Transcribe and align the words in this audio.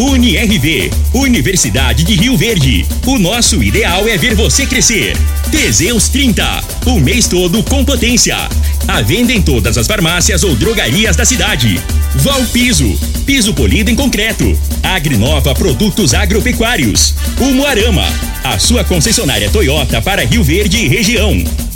UniRV, 0.00 0.90
Universidade 1.12 2.04
de 2.04 2.14
Rio 2.14 2.34
Verde. 2.34 2.86
O 3.04 3.18
nosso 3.18 3.62
ideal 3.62 4.08
é 4.08 4.16
ver 4.16 4.34
você 4.34 4.64
crescer. 4.64 5.14
Teseus 5.50 6.08
30, 6.08 6.64
o 6.86 6.98
mês 6.98 7.28
todo 7.28 7.62
com 7.64 7.84
potência. 7.84 8.34
A 8.88 9.02
venda 9.02 9.30
em 9.30 9.42
todas 9.42 9.76
as 9.76 9.86
farmácias 9.86 10.42
ou 10.42 10.56
drogarias 10.56 11.16
da 11.16 11.26
cidade. 11.26 11.78
Valpiso, 12.14 12.98
piso 13.26 13.52
polido 13.52 13.90
em 13.90 13.94
concreto. 13.94 14.58
Agrinova 14.82 15.54
Produtos 15.54 16.14
Agropecuários. 16.14 17.14
Umuarama, 17.38 18.08
a 18.42 18.58
sua 18.58 18.82
concessionária 18.82 19.50
Toyota 19.50 20.00
para 20.00 20.24
Rio 20.24 20.42
Verde 20.42 20.78
e 20.78 20.88
região. 20.88 21.44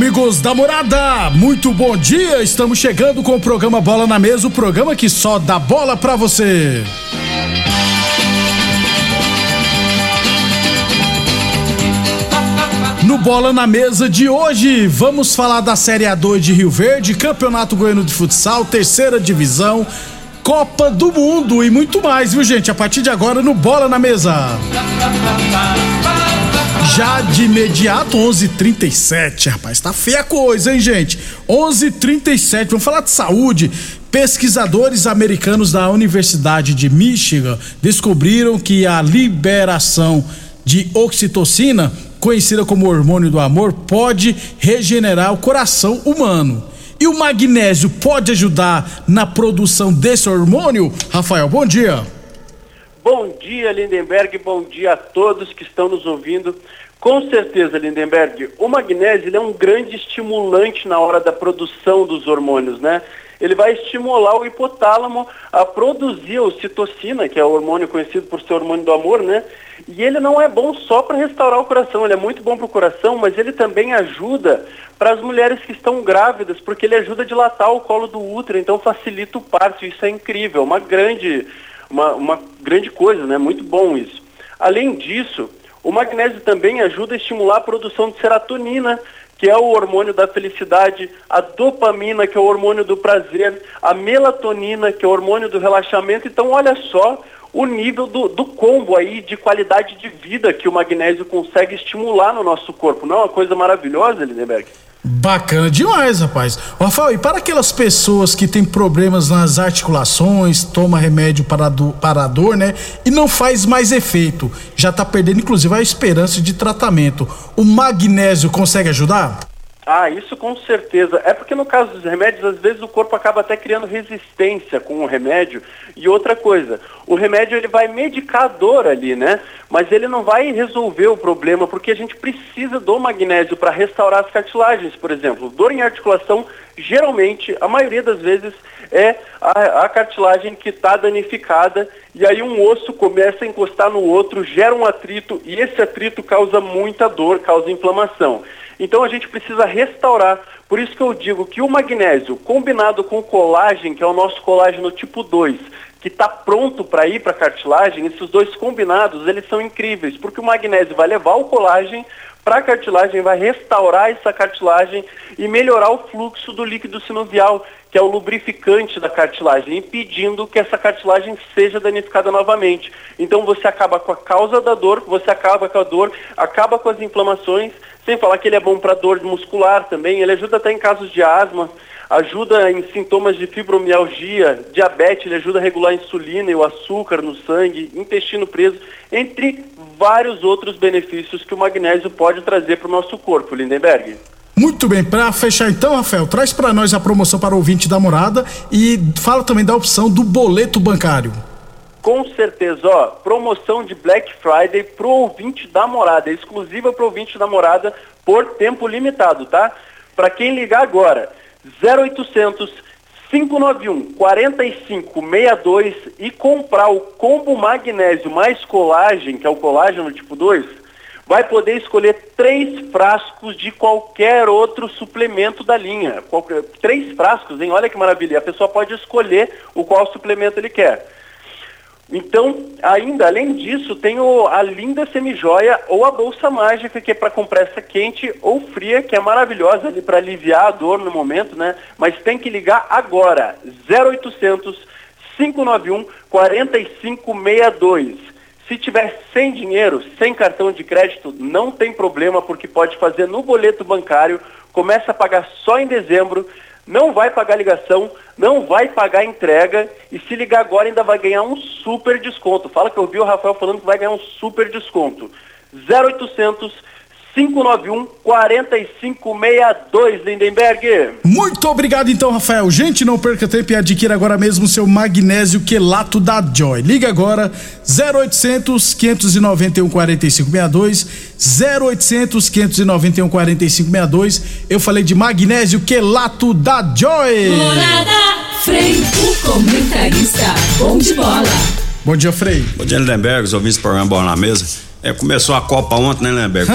Amigos 0.00 0.40
da 0.40 0.54
morada, 0.54 1.28
muito 1.28 1.74
bom 1.74 1.94
dia! 1.94 2.42
Estamos 2.42 2.78
chegando 2.78 3.22
com 3.22 3.36
o 3.36 3.38
programa 3.38 3.82
Bola 3.82 4.06
na 4.06 4.18
Mesa 4.18 4.48
o 4.48 4.50
programa 4.50 4.96
que 4.96 5.10
só 5.10 5.38
dá 5.38 5.58
bola 5.58 5.94
pra 5.94 6.16
você. 6.16 6.82
No 13.02 13.18
Bola 13.18 13.52
na 13.52 13.66
Mesa 13.66 14.08
de 14.08 14.26
hoje, 14.26 14.86
vamos 14.86 15.34
falar 15.34 15.60
da 15.60 15.76
Série 15.76 16.04
A2 16.04 16.38
de 16.38 16.54
Rio 16.54 16.70
Verde, 16.70 17.12
Campeonato 17.12 17.76
Goiano 17.76 18.02
de 18.02 18.14
Futsal, 18.14 18.64
terceira 18.64 19.20
divisão, 19.20 19.86
Copa 20.42 20.90
do 20.90 21.12
Mundo 21.12 21.62
e 21.62 21.68
muito 21.68 22.00
mais, 22.00 22.32
viu 22.32 22.42
gente? 22.42 22.70
A 22.70 22.74
partir 22.74 23.02
de 23.02 23.10
agora 23.10 23.42
no 23.42 23.52
Bola 23.52 23.86
na 23.86 23.98
Mesa. 23.98 24.48
Já 26.84 27.20
de 27.20 27.44
imediato, 27.44 28.16
11:37, 28.16 29.48
rapaz, 29.48 29.80
tá 29.80 29.92
feia 29.92 30.20
a 30.20 30.24
coisa, 30.24 30.72
hein, 30.72 30.80
gente? 30.80 31.18
11:37. 31.48 32.70
Vamos 32.70 32.84
falar 32.84 33.00
de 33.02 33.10
saúde. 33.10 33.70
Pesquisadores 34.10 35.06
americanos 35.06 35.70
da 35.70 35.88
Universidade 35.88 36.74
de 36.74 36.90
Michigan 36.90 37.58
descobriram 37.80 38.58
que 38.58 38.86
a 38.86 39.00
liberação 39.00 40.24
de 40.64 40.90
oxitocina, 40.94 41.92
conhecida 42.18 42.64
como 42.64 42.88
hormônio 42.88 43.30
do 43.30 43.38
amor, 43.38 43.72
pode 43.72 44.34
regenerar 44.58 45.32
o 45.32 45.38
coração 45.38 46.00
humano. 46.04 46.64
E 46.98 47.06
o 47.06 47.18
magnésio 47.18 47.88
pode 47.88 48.32
ajudar 48.32 49.04
na 49.06 49.24
produção 49.24 49.92
desse 49.92 50.28
hormônio? 50.28 50.92
Rafael, 51.08 51.48
bom 51.48 51.64
dia. 51.64 52.04
Bom 53.12 53.28
dia, 53.40 53.72
Lindenberg. 53.72 54.38
Bom 54.38 54.62
dia 54.62 54.92
a 54.92 54.96
todos 54.96 55.52
que 55.52 55.64
estão 55.64 55.88
nos 55.88 56.06
ouvindo. 56.06 56.54
Com 57.00 57.28
certeza, 57.28 57.76
Lindenberg, 57.76 58.50
o 58.56 58.68
magnésio 58.68 59.34
é 59.34 59.40
um 59.40 59.52
grande 59.52 59.96
estimulante 59.96 60.86
na 60.86 60.96
hora 61.00 61.18
da 61.18 61.32
produção 61.32 62.06
dos 62.06 62.28
hormônios, 62.28 62.80
né? 62.80 63.02
Ele 63.40 63.56
vai 63.56 63.72
estimular 63.72 64.38
o 64.38 64.46
hipotálamo 64.46 65.26
a 65.50 65.64
produzir 65.64 66.36
a 66.36 66.42
ocitocina, 66.44 67.28
que 67.28 67.40
é 67.40 67.44
o 67.44 67.50
hormônio 67.50 67.88
conhecido 67.88 68.28
por 68.28 68.40
ser 68.42 68.54
hormônio 68.54 68.84
do 68.84 68.92
amor, 68.92 69.24
né? 69.24 69.42
E 69.88 70.04
ele 70.04 70.20
não 70.20 70.40
é 70.40 70.48
bom 70.48 70.72
só 70.72 71.02
para 71.02 71.16
restaurar 71.16 71.58
o 71.58 71.64
coração, 71.64 72.04
ele 72.04 72.14
é 72.14 72.16
muito 72.16 72.44
bom 72.44 72.56
para 72.56 72.66
o 72.66 72.68
coração, 72.68 73.16
mas 73.16 73.36
ele 73.36 73.50
também 73.50 73.92
ajuda 73.92 74.64
para 74.96 75.14
as 75.14 75.20
mulheres 75.20 75.58
que 75.60 75.72
estão 75.72 76.02
grávidas, 76.02 76.60
porque 76.60 76.86
ele 76.86 76.94
ajuda 76.94 77.22
a 77.22 77.26
dilatar 77.26 77.72
o 77.72 77.80
colo 77.80 78.06
do 78.06 78.20
útero, 78.20 78.56
então 78.56 78.78
facilita 78.78 79.38
o 79.38 79.42
parto. 79.42 79.84
Isso 79.84 80.04
é 80.04 80.10
incrível, 80.10 80.62
uma 80.62 80.78
grande, 80.78 81.46
uma, 81.90 82.12
uma 82.14 82.40
grande 82.60 82.90
coisa, 82.90 83.26
né? 83.26 83.36
Muito 83.36 83.64
bom 83.64 83.96
isso. 83.96 84.22
Além 84.58 84.94
disso, 84.94 85.50
o 85.82 85.90
magnésio 85.90 86.40
também 86.40 86.80
ajuda 86.80 87.14
a 87.14 87.16
estimular 87.16 87.56
a 87.56 87.62
produção 87.62 88.10
de 88.10 88.20
serotonina, 88.20 88.98
que 89.38 89.48
é 89.48 89.56
o 89.56 89.70
hormônio 89.70 90.12
da 90.12 90.28
felicidade, 90.28 91.10
a 91.28 91.40
dopamina, 91.40 92.26
que 92.26 92.36
é 92.36 92.40
o 92.40 92.44
hormônio 92.44 92.84
do 92.84 92.96
prazer, 92.96 93.62
a 93.80 93.94
melatonina, 93.94 94.92
que 94.92 95.04
é 95.04 95.08
o 95.08 95.10
hormônio 95.10 95.48
do 95.48 95.58
relaxamento. 95.58 96.28
Então, 96.28 96.50
olha 96.50 96.76
só 96.76 97.22
o 97.52 97.64
nível 97.64 98.06
do, 98.06 98.28
do 98.28 98.44
combo 98.44 98.96
aí 98.96 99.22
de 99.22 99.36
qualidade 99.36 99.96
de 99.96 100.08
vida 100.08 100.52
que 100.52 100.68
o 100.68 100.72
magnésio 100.72 101.24
consegue 101.24 101.74
estimular 101.74 102.34
no 102.34 102.44
nosso 102.44 102.72
corpo. 102.72 103.06
Não 103.06 103.16
é 103.16 103.18
uma 103.20 103.28
coisa 103.28 103.54
maravilhosa, 103.56 104.24
Lindenberg? 104.24 104.66
Bacana 105.02 105.70
demais, 105.70 106.20
rapaz. 106.20 106.58
Rafael, 106.78 107.14
e 107.14 107.18
para 107.18 107.38
aquelas 107.38 107.72
pessoas 107.72 108.34
que 108.34 108.46
têm 108.46 108.62
problemas 108.62 109.30
nas 109.30 109.58
articulações, 109.58 110.62
toma 110.62 110.98
remédio 110.98 111.42
para, 111.42 111.70
do, 111.70 111.92
para 111.92 112.24
a 112.24 112.28
dor, 112.28 112.54
né? 112.56 112.74
E 113.04 113.10
não 113.10 113.26
faz 113.26 113.64
mais 113.64 113.92
efeito, 113.92 114.52
já 114.76 114.92
tá 114.92 115.04
perdendo 115.04 115.40
inclusive 115.40 115.74
a 115.74 115.80
esperança 115.80 116.42
de 116.42 116.52
tratamento. 116.52 117.26
O 117.56 117.64
magnésio 117.64 118.50
consegue 118.50 118.90
ajudar? 118.90 119.49
Ah, 119.92 120.08
isso 120.08 120.36
com 120.36 120.54
certeza. 120.54 121.20
É 121.24 121.34
porque 121.34 121.52
no 121.52 121.64
caso 121.64 121.90
dos 121.90 122.04
remédios, 122.04 122.44
às 122.44 122.60
vezes 122.60 122.80
o 122.80 122.86
corpo 122.86 123.16
acaba 123.16 123.40
até 123.40 123.56
criando 123.56 123.88
resistência 123.88 124.78
com 124.78 125.02
o 125.02 125.06
remédio. 125.06 125.60
E 125.96 126.08
outra 126.08 126.36
coisa, 126.36 126.80
o 127.08 127.16
remédio 127.16 127.58
ele 127.58 127.66
vai 127.66 127.88
medicar 127.88 128.44
a 128.44 128.46
dor 128.46 128.86
ali, 128.86 129.16
né? 129.16 129.40
Mas 129.68 129.90
ele 129.90 130.06
não 130.06 130.22
vai 130.22 130.52
resolver 130.52 131.08
o 131.08 131.16
problema, 131.16 131.66
porque 131.66 131.90
a 131.90 131.96
gente 131.96 132.14
precisa 132.14 132.78
do 132.78 133.00
magnésio 133.00 133.56
para 133.56 133.72
restaurar 133.72 134.20
as 134.20 134.30
cartilagens, 134.30 134.94
por 134.94 135.10
exemplo. 135.10 135.50
Dor 135.50 135.72
em 135.72 135.82
articulação, 135.82 136.46
geralmente, 136.78 137.56
a 137.60 137.66
maioria 137.66 138.04
das 138.04 138.20
vezes, 138.20 138.54
é 138.92 139.16
a, 139.40 139.84
a 139.84 139.88
cartilagem 139.88 140.54
que 140.54 140.68
está 140.68 140.96
danificada 140.96 141.88
e 142.14 142.24
aí 142.24 142.42
um 142.42 142.64
osso 142.64 142.92
começa 142.92 143.44
a 143.44 143.48
encostar 143.48 143.90
no 143.90 144.00
outro, 144.00 144.44
gera 144.44 144.74
um 144.74 144.84
atrito 144.84 145.40
e 145.44 145.54
esse 145.60 145.82
atrito 145.82 146.22
causa 146.22 146.60
muita 146.60 147.08
dor, 147.08 147.40
causa 147.40 147.70
inflamação. 147.70 148.44
Então 148.80 149.04
a 149.04 149.08
gente 149.08 149.28
precisa 149.28 149.66
restaurar. 149.66 150.40
Por 150.66 150.78
isso 150.78 150.96
que 150.96 151.02
eu 151.02 151.12
digo 151.12 151.44
que 151.44 151.60
o 151.60 151.68
magnésio, 151.68 152.34
combinado 152.36 153.04
com 153.04 153.18
o 153.18 153.22
colágeno, 153.22 153.94
que 153.94 154.02
é 154.02 154.06
o 154.06 154.14
nosso 154.14 154.40
colágeno 154.40 154.90
tipo 154.90 155.22
2, 155.22 155.56
que 156.00 156.08
está 156.08 156.26
pronto 156.26 156.82
para 156.82 157.06
ir 157.06 157.20
para 157.20 157.32
a 157.32 157.34
cartilagem, 157.34 158.06
esses 158.06 158.30
dois 158.30 158.56
combinados, 158.56 159.28
eles 159.28 159.46
são 159.48 159.60
incríveis, 159.60 160.16
porque 160.16 160.40
o 160.40 160.44
magnésio 160.44 160.96
vai 160.96 161.06
levar 161.06 161.34
o 161.34 161.44
colágeno 161.44 162.06
para 162.42 162.56
a 162.56 162.62
cartilagem, 162.62 163.20
vai 163.20 163.38
restaurar 163.38 164.10
essa 164.10 164.32
cartilagem 164.32 165.04
e 165.38 165.46
melhorar 165.46 165.90
o 165.90 165.98
fluxo 166.08 166.52
do 166.54 166.64
líquido 166.64 166.98
sinovial, 167.00 167.66
que 167.90 167.98
é 167.98 168.02
o 168.02 168.10
lubrificante 168.10 168.98
da 168.98 169.10
cartilagem, 169.10 169.76
impedindo 169.76 170.46
que 170.46 170.58
essa 170.58 170.78
cartilagem 170.78 171.36
seja 171.54 171.78
danificada 171.78 172.30
novamente. 172.30 172.90
Então 173.18 173.44
você 173.44 173.68
acaba 173.68 174.00
com 174.00 174.12
a 174.12 174.16
causa 174.16 174.58
da 174.60 174.74
dor, 174.74 175.00
você 175.06 175.30
acaba 175.30 175.68
com 175.68 175.78
a 175.78 175.84
dor, 175.84 176.12
acaba 176.34 176.78
com 176.78 176.88
as 176.88 177.00
inflamações 177.00 177.72
sem 178.04 178.18
falar 178.18 178.38
que 178.38 178.48
ele 178.48 178.56
é 178.56 178.60
bom 178.60 178.78
para 178.78 178.94
dor 178.94 179.22
muscular 179.22 179.88
também, 179.88 180.20
ele 180.20 180.32
ajuda 180.32 180.56
até 180.56 180.72
em 180.72 180.78
casos 180.78 181.10
de 181.12 181.22
asma, 181.22 181.70
ajuda 182.08 182.70
em 182.72 182.82
sintomas 182.92 183.36
de 183.36 183.46
fibromialgia, 183.46 184.64
diabetes, 184.72 185.26
ele 185.26 185.36
ajuda 185.36 185.60
a 185.60 185.62
regular 185.62 185.92
a 185.92 185.94
insulina 185.94 186.50
e 186.50 186.54
o 186.54 186.64
açúcar 186.64 187.22
no 187.22 187.36
sangue, 187.36 187.90
intestino 187.94 188.46
preso, 188.46 188.78
entre 189.12 189.64
vários 189.96 190.42
outros 190.42 190.76
benefícios 190.76 191.44
que 191.44 191.54
o 191.54 191.58
magnésio 191.58 192.10
pode 192.10 192.42
trazer 192.42 192.78
para 192.78 192.88
o 192.88 192.90
nosso 192.90 193.16
corpo, 193.16 193.54
Lindenberg. 193.54 194.16
Muito 194.56 194.88
bem, 194.88 195.04
para 195.04 195.30
fechar 195.32 195.70
então, 195.70 195.94
Rafael, 195.94 196.26
traz 196.26 196.52
para 196.52 196.72
nós 196.72 196.92
a 196.92 197.00
promoção 197.00 197.38
para 197.38 197.54
o 197.54 197.58
ouvinte 197.58 197.88
da 197.88 198.00
morada 198.00 198.44
e 198.70 198.98
fala 199.16 199.44
também 199.44 199.64
da 199.64 199.74
opção 199.74 200.10
do 200.10 200.24
boleto 200.24 200.80
bancário. 200.80 201.32
Com 202.02 202.24
certeza, 202.34 202.88
ó, 202.88 203.06
promoção 203.08 203.84
de 203.84 203.94
Black 203.94 204.32
Friday 204.36 204.82
pro 204.82 205.08
ouvinte 205.08 205.68
da 205.68 205.86
morada, 205.86 206.30
exclusiva 206.30 206.92
pro 206.92 207.04
ouvinte 207.04 207.38
da 207.38 207.46
morada 207.46 207.92
por 208.24 208.54
tempo 208.54 208.86
limitado, 208.86 209.44
tá? 209.46 209.70
Para 210.16 210.30
quem 210.30 210.54
ligar 210.54 210.82
agora, 210.82 211.30
0800 211.82 212.90
591 213.30 214.14
4562 214.14 215.94
e 216.18 216.30
comprar 216.30 216.88
o 216.88 217.00
combo 217.00 217.56
magnésio 217.56 218.30
mais 218.30 218.64
colagem, 218.64 219.36
que 219.38 219.46
é 219.46 219.50
o 219.50 219.56
colágeno 219.56 220.10
tipo 220.10 220.34
2, 220.34 220.64
vai 221.26 221.44
poder 221.44 221.76
escolher 221.76 222.32
três 222.36 222.90
frascos 222.90 223.56
de 223.56 223.70
qualquer 223.70 224.48
outro 224.48 224.88
suplemento 224.88 225.62
da 225.62 225.76
linha. 225.76 226.22
Qualquer, 226.28 226.62
três 226.80 227.14
frascos, 227.14 227.60
hein? 227.60 227.70
Olha 227.70 227.88
que 227.88 227.96
maravilha. 227.96 228.38
A 228.38 228.42
pessoa 228.42 228.68
pode 228.68 228.94
escolher 228.94 229.48
o 229.74 229.84
qual 229.84 230.10
suplemento 230.10 230.58
ele 230.58 230.68
quer. 230.68 231.06
Então, 232.12 232.70
ainda 232.82 233.26
além 233.26 233.52
disso, 233.54 233.94
tem 233.94 234.18
o, 234.18 234.48
a 234.48 234.62
linda 234.62 235.06
semijoia 235.12 235.78
ou 235.86 236.04
a 236.04 236.10
bolsa 236.10 236.50
mágica, 236.50 237.00
que 237.00 237.12
é 237.12 237.14
para 237.14 237.30
compressa 237.30 237.80
quente 237.80 238.34
ou 238.42 238.60
fria, 238.60 239.00
que 239.00 239.14
é 239.14 239.20
maravilhosa 239.20 239.88
ali 239.88 240.02
para 240.02 240.16
aliviar 240.16 240.66
a 240.66 240.70
dor 240.72 240.98
no 240.98 241.10
momento, 241.10 241.56
né? 241.56 241.76
Mas 241.96 242.18
tem 242.18 242.36
que 242.36 242.50
ligar 242.50 242.86
agora, 242.90 243.56
0800 243.88 244.88
591 245.36 246.04
4562. 246.28 248.18
Se 248.66 248.76
tiver 248.76 249.20
sem 249.32 249.52
dinheiro, 249.52 250.02
sem 250.18 250.34
cartão 250.34 250.70
de 250.70 250.84
crédito, 250.84 251.34
não 251.38 251.70
tem 251.70 251.92
problema, 251.92 252.42
porque 252.42 252.68
pode 252.68 252.96
fazer 252.98 253.26
no 253.26 253.42
boleto 253.42 253.82
bancário, 253.82 254.40
começa 254.72 255.12
a 255.12 255.14
pagar 255.14 255.48
só 255.64 255.78
em 255.78 255.86
dezembro 255.86 256.46
não 256.90 257.12
vai 257.12 257.30
pagar 257.30 257.54
ligação, 257.54 258.10
não 258.36 258.66
vai 258.66 258.88
pagar 258.88 259.24
entrega 259.24 259.88
e 260.10 260.18
se 260.18 260.34
ligar 260.34 260.60
agora 260.60 260.88
ainda 260.88 261.04
vai 261.04 261.20
ganhar 261.20 261.42
um 261.42 261.56
super 261.56 262.20
desconto. 262.20 262.68
Fala 262.68 262.90
que 262.90 262.98
eu 262.98 263.06
vi 263.06 263.20
o 263.20 263.24
Rafael 263.24 263.54
falando 263.54 263.78
que 263.78 263.86
vai 263.86 263.96
ganhar 263.96 264.10
um 264.10 264.18
super 264.18 264.68
desconto. 264.68 265.30
0800 265.72 266.74
591 267.34 268.06
4562, 268.22 270.24
Lindenberg. 270.24 271.10
Muito 271.24 271.68
obrigado 271.68 272.10
então, 272.10 272.32
Rafael. 272.32 272.68
Gente, 272.70 273.04
não 273.04 273.18
perca 273.18 273.46
tempo 273.46 273.72
e 273.72 273.76
adquira 273.76 274.14
agora 274.14 274.36
mesmo 274.36 274.66
seu 274.66 274.86
magnésio 274.86 275.60
quelato 275.60 276.18
da 276.18 276.42
Joy. 276.42 276.82
Liga 276.82 277.08
agora 277.08 277.52
0800 277.88 278.94
591 278.94 279.88
4562 279.88 281.06
0800 281.80 282.48
591 282.48 283.28
4562. 283.28 284.42
Eu 284.68 284.80
falei 284.80 285.04
de 285.04 285.14
magnésio 285.14 285.80
quelato 285.80 286.52
da 286.52 286.82
Joy. 286.94 287.50
Morada, 287.50 288.10
Frei, 288.64 289.00
o 289.22 289.36
comentarista, 289.46 290.52
bom 290.78 290.98
de 290.98 291.14
bola. 291.14 291.44
Bom 292.04 292.16
dia, 292.16 292.32
Frei. 292.32 292.64
Bom 292.76 292.84
dia, 292.84 292.98
Lindenberg, 292.98 293.44
os 293.44 293.52
ouvintes 293.52 293.76
do 293.76 293.82
programa 293.82 294.06
Bola 294.06 294.24
na 294.24 294.36
Mesa. 294.36 294.64
É, 295.02 295.12
começou 295.12 295.54
a 295.54 295.60
Copa 295.62 295.96
ontem, 295.96 296.24
né, 296.24 296.30
Lindenberg? 296.30 296.70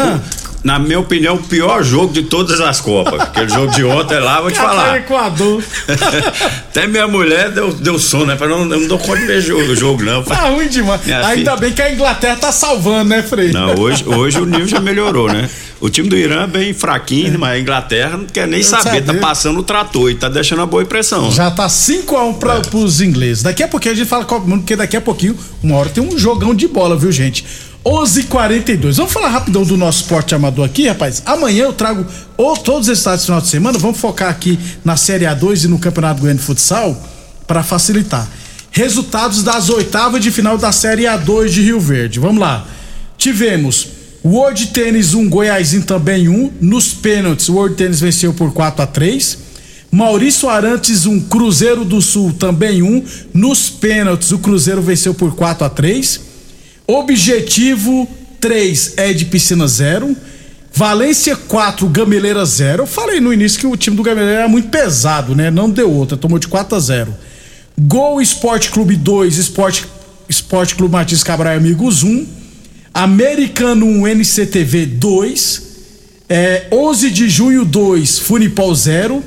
Na 0.66 0.80
minha 0.80 1.00
opinião, 1.00 1.36
o 1.36 1.44
pior 1.44 1.84
jogo 1.84 2.12
de 2.12 2.24
todas 2.24 2.60
as 2.60 2.82
Copas. 2.82 3.22
Aquele 3.22 3.50
jogo 3.50 3.72
de 3.72 3.84
ontem 3.84 4.20
lá, 4.20 4.42
vou 4.42 4.50
te 4.50 4.58
falar. 4.58 4.98
Equador. 4.98 5.64
Até 6.70 6.88
minha 6.88 7.08
mulher 7.08 7.52
deu, 7.52 7.72
deu 7.72 8.00
sono, 8.00 8.26
né? 8.26 8.36
Falei, 8.36 8.58
não, 8.58 8.66
não 8.66 8.88
dou 8.88 8.98
conta 8.98 9.20
de 9.20 9.28
ver 9.28 9.42
jogo, 9.42 9.72
o 9.72 9.76
jogo, 9.76 10.04
não. 10.04 10.24
Tá 10.24 10.50
ruim 10.50 10.68
demais. 10.68 11.06
Minha 11.06 11.20
Ainda 11.20 11.52
filha... 11.52 11.56
bem 11.58 11.72
que 11.72 11.84
a 11.84 11.94
Inglaterra 11.94 12.36
tá 12.38 12.52
salvando, 12.52 13.10
né, 13.10 13.22
Frei? 13.22 13.52
Não, 13.52 13.76
hoje, 13.76 14.04
hoje 14.08 14.40
o 14.40 14.46
nível 14.46 14.68
já 14.68 14.80
melhorou, 14.80 15.32
né? 15.32 15.48
O 15.80 15.88
time 15.88 16.10
do 16.10 16.18
Irã 16.18 16.46
é 16.46 16.48
bem 16.48 16.74
fraquinho, 16.74 17.36
é. 17.36 17.38
mas 17.38 17.52
a 17.52 17.60
Inglaterra 17.60 18.18
não 18.18 18.26
quer 18.26 18.48
nem 18.48 18.64
saber, 18.64 19.04
tá 19.04 19.14
passando 19.14 19.60
o 19.60 19.64
trator 19.64 20.10
e 20.10 20.16
tá 20.16 20.28
deixando 20.28 20.64
a 20.64 20.66
boa 20.66 20.82
impressão. 20.82 21.32
Já 21.32 21.52
tá 21.52 21.68
5x1 21.68 22.40
para 22.40 22.56
é. 22.56 22.62
pros 22.62 23.02
ingleses. 23.02 23.44
Daqui 23.44 23.62
a 23.62 23.68
pouquinho 23.68 23.94
a 23.94 23.98
gente 23.98 24.08
fala 24.08 24.26
com 24.26 24.36
o 24.36 24.48
mundo, 24.48 24.62
porque 24.62 24.76
daqui 24.76 24.98
a 24.98 25.02
pouquinho, 25.02 25.38
uma 25.62 25.78
hora 25.78 25.90
tem 25.90 26.04
um 26.04 26.18
jogão 26.18 26.56
de 26.56 26.68
bola, 26.68 26.98
viu, 26.98 27.12
gente? 27.12 27.46
11:42. 27.86 28.98
Vamos 28.98 29.14
falar 29.14 29.30
rapidão 29.30 29.64
do 29.64 29.78
nosso 29.78 30.02
esporte 30.02 30.34
amador 30.34 30.66
aqui, 30.66 30.88
rapaz. 30.88 31.22
Amanhã 31.24 31.66
eu 31.66 31.74
trago 31.74 32.04
ou 32.36 32.58
todos 32.58 32.90
os 32.90 32.98
estados 32.98 33.26
final 33.26 33.40
de 33.40 33.48
semana. 33.48 33.78
Vamos 33.78 34.00
focar 34.00 34.30
aqui 34.30 34.58
na 34.84 34.98
Série 34.98 35.26
A2 35.26 35.66
e 35.66 35.68
no 35.68 35.78
Campeonato 35.78 36.22
Goiano 36.22 36.40
de 36.40 36.46
Futsal 36.46 37.00
para 37.46 37.62
facilitar. 37.62 38.28
Resultados 38.72 39.44
das 39.44 39.70
oitavas 39.70 40.22
de 40.22 40.32
final 40.32 40.58
da 40.58 40.72
Série 40.72 41.04
A2 41.04 41.50
de 41.50 41.62
Rio 41.62 41.80
Verde. 41.80 42.20
Vamos 42.20 42.42
lá. 42.42 42.66
Tivemos 43.20 43.88
World 44.26 44.68
Tênis 44.68 45.14
1, 45.14 45.20
um, 45.20 45.30
Goiásinho 45.30 45.84
também 45.84 46.28
1. 46.28 46.34
Um. 46.34 46.52
Nos 46.60 46.92
pênaltis, 46.92 47.48
World 47.50 47.76
Tênis 47.76 48.00
venceu 48.00 48.34
por 48.34 48.52
4 48.52 48.82
a 48.82 48.88
3 48.88 49.46
Maurício 49.92 50.50
Arantes 50.50 51.06
1, 51.06 51.12
um, 51.12 51.20
Cruzeiro 51.22 51.86
do 51.86 52.02
Sul 52.02 52.34
também 52.34 52.82
1. 52.82 52.88
Um. 52.88 53.04
Nos 53.32 53.70
pênaltis, 53.70 54.32
o 54.32 54.40
Cruzeiro 54.40 54.82
venceu 54.82 55.14
por 55.14 55.36
4 55.36 55.66
a 55.66 55.70
3 55.70 56.25
Objetivo 56.88 58.08
3 58.40 58.94
é 58.98 59.14
de 59.14 59.26
piscina 59.26 59.68
0. 59.68 60.16
Valência 60.74 61.36
4, 61.36 61.88
Gameleira 61.88 62.46
0. 62.46 62.84
Eu 62.84 62.88
falei 62.88 63.20
no 63.20 63.34
início 63.34 63.60
que 63.60 63.66
o 63.66 63.78
time 63.78 63.96
do 63.96 64.04
Gameleira 64.04 64.42
era 64.42 64.48
muito 64.48 64.70
pesado, 64.70 65.34
né? 65.34 65.50
Não 65.50 65.70
deu 65.70 65.92
outra, 65.92 66.18
tomou 66.18 66.38
de 66.38 66.48
4 66.48 66.76
a 66.76 66.80
0. 66.80 67.16
Gol 67.80 68.22
Esporte 68.22 68.70
Clube 68.70 68.96
2, 68.96 69.38
Esporte, 69.38 69.86
Esporte 70.30 70.76
Clube 70.76 70.92
Martins 70.92 71.24
Cabral 71.24 71.56
Amigos 71.56 72.04
1. 72.04 72.28
Americano 72.94 73.86
1, 73.86 74.08
NCTV 74.08 74.86
2. 74.86 75.64
É, 76.28 76.68
11 76.72 77.10
de 77.10 77.30
junho 77.30 77.66
2, 77.66 78.20
Funipol 78.20 78.76
0. 78.76 79.24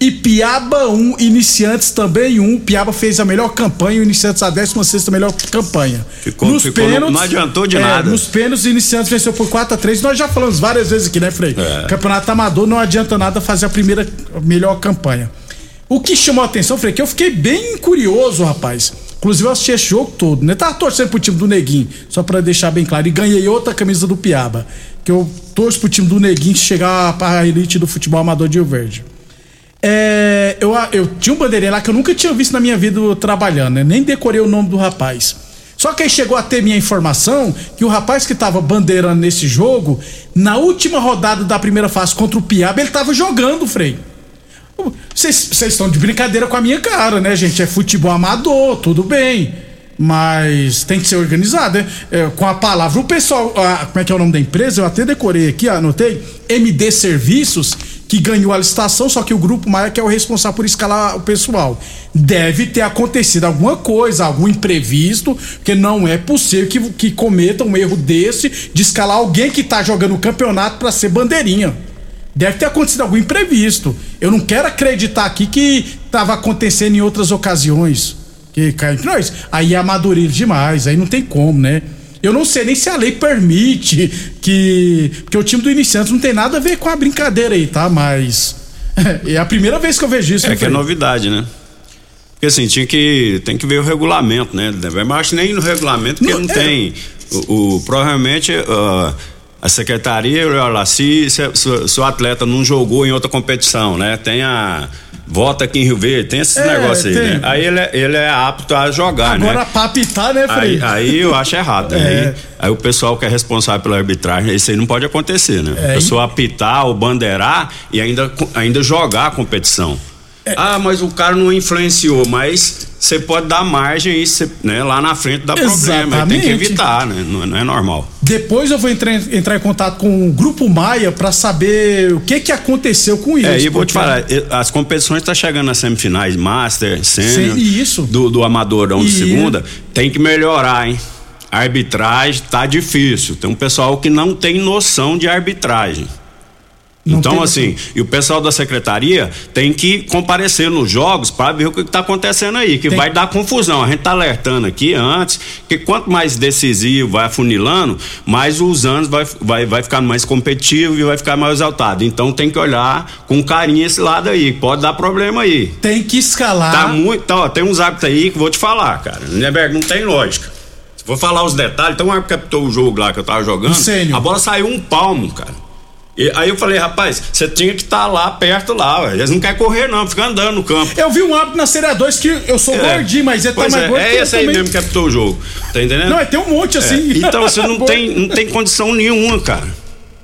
E 0.00 0.10
Piaba 0.10 0.88
1, 0.88 0.94
um, 0.94 1.16
Iniciantes 1.18 1.90
também 1.90 2.40
1. 2.40 2.42
Um. 2.42 2.58
Piaba 2.58 2.90
fez 2.90 3.20
a 3.20 3.24
melhor 3.24 3.50
campanha, 3.50 4.00
o 4.00 4.02
Iniciantes 4.02 4.42
a 4.42 4.48
16 4.48 5.10
melhor 5.10 5.30
campanha. 5.50 6.04
Ficou, 6.22 6.48
nos 6.48 6.62
ficou 6.62 6.86
pênaltis, 6.86 7.14
não 7.14 7.20
adiantou 7.20 7.66
de 7.66 7.76
é, 7.76 7.80
nada. 7.80 8.08
Nos 8.08 8.24
pênaltis, 8.24 8.64
Iniciantes 8.64 9.10
venceu 9.10 9.34
por 9.34 9.50
4 9.50 9.74
a 9.74 9.76
3 9.76 10.00
Nós 10.00 10.16
já 10.16 10.26
falamos 10.26 10.58
várias 10.58 10.88
vezes 10.88 11.08
aqui, 11.08 11.20
né, 11.20 11.30
Frei? 11.30 11.54
É. 11.54 11.86
Campeonato 11.86 12.30
Amador 12.30 12.66
não 12.66 12.78
adianta 12.78 13.18
nada 13.18 13.42
fazer 13.42 13.66
a 13.66 13.68
primeira 13.68 14.08
melhor 14.42 14.80
campanha. 14.80 15.30
O 15.86 16.00
que 16.00 16.16
chamou 16.16 16.42
a 16.42 16.46
atenção, 16.46 16.78
Frei, 16.78 16.94
que 16.94 17.02
eu 17.02 17.06
fiquei 17.06 17.28
bem 17.28 17.76
curioso, 17.76 18.42
rapaz. 18.42 18.94
Inclusive 19.18 19.48
eu 19.48 19.52
assisti 19.52 19.72
esse 19.72 19.86
jogo 19.86 20.12
todo, 20.16 20.42
né? 20.46 20.54
Tava 20.54 20.72
torcendo 20.74 21.10
pro 21.10 21.20
time 21.20 21.36
do 21.36 21.46
Neguinho, 21.46 21.88
só 22.08 22.22
para 22.22 22.40
deixar 22.40 22.70
bem 22.70 22.86
claro. 22.86 23.06
E 23.06 23.10
ganhei 23.10 23.46
outra 23.46 23.74
camisa 23.74 24.06
do 24.06 24.16
Piaba. 24.16 24.66
Que 25.04 25.12
eu 25.12 25.28
torço 25.54 25.78
pro 25.78 25.90
time 25.90 26.08
do 26.08 26.18
Neguinho 26.18 26.56
chegar 26.56 27.18
pra 27.18 27.46
elite 27.46 27.78
do 27.78 27.86
futebol 27.86 28.18
amador 28.18 28.48
de 28.48 28.56
Rio 28.56 28.64
Verde. 28.64 29.04
É, 29.82 30.56
eu, 30.60 30.74
eu 30.92 31.06
tinha 31.18 31.34
um 31.34 31.38
bandeirinha 31.38 31.72
lá 31.72 31.80
que 31.80 31.88
eu 31.88 31.94
nunca 31.94 32.14
tinha 32.14 32.32
visto 32.32 32.52
na 32.52 32.60
minha 32.60 32.76
vida 32.76 33.00
trabalhando, 33.16 33.74
né? 33.74 33.84
Nem 33.84 34.02
decorei 34.02 34.40
o 34.40 34.46
nome 34.46 34.68
do 34.68 34.76
rapaz. 34.76 35.36
Só 35.76 35.94
que 35.94 36.02
aí 36.02 36.10
chegou 36.10 36.36
a 36.36 36.42
ter 36.42 36.62
minha 36.62 36.76
informação 36.76 37.54
que 37.74 37.86
o 37.86 37.88
rapaz 37.88 38.26
que 38.26 38.34
tava 38.34 38.60
bandeirando 38.60 39.18
nesse 39.18 39.48
jogo, 39.48 39.98
na 40.34 40.58
última 40.58 41.00
rodada 41.00 41.42
da 41.44 41.58
primeira 41.58 41.88
fase 41.88 42.14
contra 42.14 42.38
o 42.38 42.42
Piaba, 42.42 42.82
ele 42.82 42.90
tava 42.90 43.14
jogando, 43.14 43.66
Frei. 43.66 43.98
Vocês 45.14 45.50
estão 45.62 45.88
de 45.88 45.98
brincadeira 45.98 46.46
com 46.46 46.56
a 46.56 46.60
minha 46.60 46.80
cara, 46.80 47.18
né, 47.18 47.34
gente? 47.34 47.62
É 47.62 47.66
futebol 47.66 48.10
amador, 48.10 48.76
tudo 48.76 49.02
bem. 49.02 49.54
Mas 49.98 50.84
tem 50.84 51.00
que 51.00 51.08
ser 51.08 51.16
organizado, 51.16 51.78
né? 51.78 51.86
É, 52.10 52.26
com 52.36 52.46
a 52.46 52.54
palavra. 52.54 53.00
O 53.00 53.04
pessoal, 53.04 53.54
a, 53.56 53.86
como 53.86 54.00
é 54.00 54.04
que 54.04 54.12
é 54.12 54.14
o 54.14 54.18
nome 54.18 54.32
da 54.32 54.40
empresa? 54.40 54.82
Eu 54.82 54.86
até 54.86 55.04
decorei 55.06 55.48
aqui, 55.48 55.66
anotei. 55.68 56.22
MD 56.48 56.90
Serviços 56.90 57.76
que 58.10 58.18
ganhou 58.18 58.52
a 58.52 58.58
licitação, 58.58 59.08
só 59.08 59.22
que 59.22 59.32
o 59.32 59.38
grupo 59.38 59.70
Maia 59.70 59.88
que 59.88 60.00
é 60.00 60.02
o 60.02 60.08
responsável 60.08 60.56
por 60.56 60.64
escalar 60.64 61.16
o 61.16 61.20
pessoal. 61.20 61.80
Deve 62.12 62.66
ter 62.66 62.80
acontecido 62.80 63.44
alguma 63.44 63.76
coisa, 63.76 64.24
algum 64.24 64.48
imprevisto, 64.48 65.38
porque 65.54 65.76
não 65.76 66.08
é 66.08 66.18
possível 66.18 66.66
que, 66.66 66.80
que 66.90 67.12
cometa 67.12 67.62
um 67.62 67.76
erro 67.76 67.96
desse 67.96 68.70
de 68.74 68.82
escalar 68.82 69.16
alguém 69.16 69.48
que 69.48 69.62
tá 69.62 69.80
jogando 69.84 70.16
o 70.16 70.18
campeonato 70.18 70.78
para 70.78 70.90
ser 70.90 71.08
bandeirinha. 71.08 71.72
Deve 72.34 72.58
ter 72.58 72.64
acontecido 72.64 73.02
algum 73.02 73.16
imprevisto. 73.16 73.94
Eu 74.20 74.32
não 74.32 74.40
quero 74.40 74.66
acreditar 74.66 75.24
aqui 75.24 75.46
que 75.46 75.96
estava 76.04 76.34
acontecendo 76.34 76.96
em 76.96 77.00
outras 77.00 77.30
ocasiões. 77.30 78.16
Que 78.52 78.72
cai 78.72 78.94
entre 78.94 79.06
nós. 79.06 79.32
Aí 79.52 79.74
é 79.74 79.76
amadureiro 79.76 80.32
demais, 80.32 80.88
aí 80.88 80.96
não 80.96 81.06
tem 81.06 81.22
como, 81.22 81.60
né? 81.60 81.80
Eu 82.22 82.32
não 82.32 82.44
sei 82.44 82.64
nem 82.64 82.74
se 82.74 82.88
a 82.88 82.96
lei 82.96 83.12
permite 83.12 84.10
que. 84.40 85.10
Porque 85.24 85.38
o 85.38 85.42
time 85.42 85.62
do 85.62 85.70
iniciante 85.70 86.12
não 86.12 86.18
tem 86.18 86.32
nada 86.32 86.58
a 86.58 86.60
ver 86.60 86.76
com 86.76 86.88
a 86.88 86.96
brincadeira 86.96 87.54
aí, 87.54 87.66
tá? 87.66 87.88
Mas. 87.88 88.56
É 89.24 89.38
a 89.38 89.46
primeira 89.46 89.78
vez 89.78 89.98
que 89.98 90.04
eu 90.04 90.08
vejo 90.08 90.34
isso. 90.34 90.46
É 90.46 90.54
que 90.54 90.64
é 90.64 90.68
novidade, 90.68 91.30
né? 91.30 91.46
Porque 92.34 92.46
assim, 92.46 92.66
tinha 92.66 92.86
que. 92.86 93.40
Tem 93.44 93.56
que 93.56 93.66
ver 93.66 93.80
o 93.80 93.82
regulamento, 93.82 94.54
né? 94.54 94.72
Mas 95.06 95.20
acho 95.20 95.36
nem 95.36 95.54
no 95.54 95.60
regulamento, 95.60 96.18
porque 96.18 96.32
não, 96.32 96.40
não 96.40 96.50
é... 96.50 96.52
tem. 96.52 96.94
O, 97.30 97.76
o 97.76 97.82
provavelmente. 97.82 98.52
Uh, 98.52 99.14
a 99.62 99.68
secretaria, 99.68 100.46
olha 100.46 100.64
lá, 100.68 100.86
se, 100.86 101.28
se, 101.28 101.42
se, 101.54 102.00
o 102.00 102.04
atleta 102.04 102.46
não 102.46 102.64
jogou 102.64 103.06
em 103.06 103.12
outra 103.12 103.28
competição, 103.28 103.98
né? 103.98 104.16
Tem 104.16 104.42
a 104.42 104.88
vota 105.26 105.64
aqui 105.64 105.78
em 105.78 105.84
Rio 105.84 105.96
Verde, 105.96 106.28
tem 106.28 106.40
esses 106.40 106.56
é, 106.56 106.66
negócios 106.66 107.06
aí, 107.06 107.14
tem. 107.14 107.22
né? 107.22 107.40
Aí 107.42 107.64
ele 107.64 107.78
é, 107.78 107.90
ele 107.92 108.16
é 108.16 108.28
apto 108.28 108.74
a 108.74 108.90
jogar, 108.90 109.34
Agora, 109.34 109.38
né? 109.38 109.50
Agora 109.50 109.66
pra 109.66 109.84
apitar, 109.84 110.34
né, 110.34 110.48
Frei? 110.48 110.80
Aí, 110.82 110.82
aí 110.82 111.18
eu 111.20 111.34
acho 111.34 111.54
errado. 111.56 111.90
Né? 112.00 112.00
É. 112.00 112.28
Aí, 112.28 112.34
aí, 112.60 112.70
o 112.70 112.76
pessoal 112.76 113.16
que 113.16 113.24
é 113.24 113.28
responsável 113.28 113.80
pela 113.80 113.96
arbitragem, 113.96 114.54
isso 114.54 114.70
aí 114.70 114.76
não 114.76 114.86
pode 114.86 115.04
acontecer, 115.04 115.62
né? 115.62 115.74
É, 115.76 115.90
a 115.90 115.94
pessoa 115.94 116.24
apitar 116.24 116.86
ou 116.86 116.94
bandeirar 116.94 117.68
e 117.92 118.00
ainda, 118.00 118.32
ainda 118.54 118.82
jogar 118.82 119.26
a 119.26 119.30
competição. 119.30 119.98
É. 120.44 120.54
Ah, 120.56 120.78
mas 120.78 121.02
o 121.02 121.08
cara 121.08 121.36
não 121.36 121.52
influenciou, 121.52 122.26
mas 122.26 122.88
você 122.98 123.18
pode 123.18 123.46
dar 123.46 123.64
margem 123.64 124.22
e 124.22 124.26
cê, 124.26 124.48
né, 124.62 124.82
lá 124.82 125.00
na 125.00 125.14
frente 125.14 125.44
dá 125.44 125.54
Exatamente. 125.54 126.08
problema. 126.08 126.26
Tem 126.26 126.40
que 126.40 126.48
evitar, 126.48 127.06
né? 127.06 127.24
Não, 127.26 127.46
não, 127.46 127.56
é 127.56 127.64
normal. 127.64 128.08
Depois 128.30 128.70
eu 128.70 128.78
vou 128.78 128.88
entrar, 128.88 129.12
entrar 129.32 129.56
em 129.56 129.58
contato 129.58 129.98
com 129.98 130.28
o 130.28 130.32
Grupo 130.32 130.68
Maia 130.68 131.10
para 131.10 131.32
saber 131.32 132.12
o 132.12 132.20
que 132.20 132.38
que 132.38 132.52
aconteceu 132.52 133.18
com 133.18 133.36
isso. 133.36 133.48
É, 133.48 133.60
e 133.60 133.68
vou 133.68 133.84
te 133.84 133.92
falar, 133.92 134.24
as 134.50 134.70
competições 134.70 135.18
estão 135.18 135.32
tá 135.32 135.34
chegando 135.34 135.66
nas 135.66 135.78
semifinais, 135.78 136.36
Master, 136.36 137.04
Sênior, 137.04 137.58
isso. 137.58 138.02
Do, 138.02 138.30
do 138.30 138.44
Amadorão 138.44 139.04
de 139.04 139.10
segunda, 139.10 139.64
tem 139.92 140.08
que 140.10 140.20
melhorar, 140.20 140.88
hein? 140.88 140.96
A 141.50 141.58
arbitragem 141.58 142.40
tá 142.48 142.66
difícil. 142.66 143.34
Tem 143.34 143.50
um 143.50 143.54
pessoal 143.54 143.98
que 143.98 144.08
não 144.08 144.32
tem 144.32 144.60
noção 144.60 145.18
de 145.18 145.26
arbitragem. 145.26 146.06
Não 147.04 147.18
então, 147.18 147.42
assim, 147.42 147.74
e 147.94 148.00
o 148.02 148.04
pessoal 148.04 148.42
da 148.42 148.52
secretaria 148.52 149.30
tem 149.54 149.72
que 149.72 150.02
comparecer 150.02 150.70
nos 150.70 150.90
jogos 150.90 151.30
para 151.30 151.50
ver 151.52 151.68
o 151.68 151.72
que 151.72 151.80
está 151.80 152.00
acontecendo 152.00 152.58
aí, 152.58 152.76
que 152.78 152.90
tem... 152.90 152.98
vai 152.98 153.10
dar 153.10 153.26
confusão. 153.28 153.82
A 153.82 153.86
gente 153.86 154.00
está 154.00 154.10
alertando 154.10 154.66
aqui 154.66 154.92
antes, 154.92 155.40
que 155.66 155.78
quanto 155.78 156.10
mais 156.10 156.36
decisivo 156.36 157.08
vai 157.08 157.24
afunilando, 157.24 157.96
mais 158.26 158.60
os 158.60 158.84
anos 158.84 159.08
vai, 159.08 159.26
vai, 159.40 159.64
vai 159.64 159.82
ficar 159.82 160.02
mais 160.02 160.26
competitivo 160.26 160.98
e 160.98 161.02
vai 161.02 161.16
ficar 161.16 161.38
mais 161.38 161.54
exaltado. 161.54 162.04
Então 162.04 162.32
tem 162.32 162.50
que 162.50 162.58
olhar 162.58 163.10
com 163.26 163.42
carinho 163.42 163.86
esse 163.86 164.00
lado 164.00 164.28
aí, 164.28 164.52
pode 164.52 164.82
dar 164.82 164.92
problema 164.92 165.40
aí. 165.42 165.68
Tem 165.80 166.02
que 166.02 166.18
escalar. 166.18 166.70
Tá 166.70 166.88
muito, 166.88 167.24
tá, 167.24 167.36
ó, 167.36 167.48
tem 167.48 167.64
uns 167.64 167.80
hábitos 167.80 168.04
aí 168.04 168.30
que 168.30 168.38
vou 168.38 168.50
te 168.50 168.58
falar, 168.58 169.02
cara. 169.02 169.20
Não 169.72 169.80
tem 169.80 170.04
lógica. 170.04 170.52
Vou 171.06 171.16
falar 171.16 171.44
os 171.44 171.54
detalhes, 171.54 171.94
então 171.94 172.08
o 172.08 172.12
árbitro 172.12 172.36
captou 172.36 172.66
o 172.66 172.70
jogo 172.70 173.00
lá 173.00 173.10
que 173.10 173.18
eu 173.18 173.24
tava 173.24 173.42
jogando. 173.42 173.74
A 174.14 174.20
bola 174.20 174.38
saiu 174.38 174.66
um 174.66 174.78
palmo, 174.78 175.32
cara. 175.32 175.69
E 176.20 176.30
aí 176.34 176.50
eu 176.50 176.56
falei, 176.56 176.76
rapaz, 176.76 177.22
você 177.32 177.48
tinha 177.48 177.72
que 177.72 177.80
estar 177.80 178.00
tá 178.00 178.06
lá 178.06 178.30
perto 178.32 178.74
lá, 178.74 179.04
ué. 179.04 179.14
eles 179.14 179.30
não 179.30 179.40
querem 179.40 179.56
correr 179.56 179.88
não, 179.88 180.06
fica 180.06 180.26
andando 180.26 180.56
no 180.56 180.62
campo. 180.62 180.92
Eu 180.94 181.10
vi 181.10 181.22
um 181.22 181.34
hábito 181.34 181.56
na 181.56 181.64
Série 181.64 181.94
2 181.94 182.18
que 182.18 182.28
eu 182.46 182.58
sou 182.58 182.74
é. 182.74 182.96
gordinho, 182.96 183.24
mas 183.24 183.46
ele 183.46 183.54
tá 183.54 183.62
mais 183.62 183.74
é, 183.74 183.88
gordo 183.88 184.04
É 184.04 184.16
esse 184.16 184.36
aí 184.36 184.42
também. 184.42 184.56
mesmo 184.58 184.70
que 184.70 184.78
captou 184.78 185.06
o 185.06 185.10
jogo, 185.10 185.40
tá 185.72 185.82
entendendo? 185.82 186.10
Não, 186.10 186.20
é, 186.20 186.26
tem 186.26 186.38
um 186.38 186.50
monte 186.50 186.76
assim. 186.76 187.10
É. 187.10 187.26
Então 187.26 187.40
você 187.40 187.62
não 187.66 187.80
tem, 187.80 188.14
não 188.14 188.28
tem 188.28 188.46
condição 188.48 188.94
nenhuma, 188.94 189.40
cara, 189.40 189.66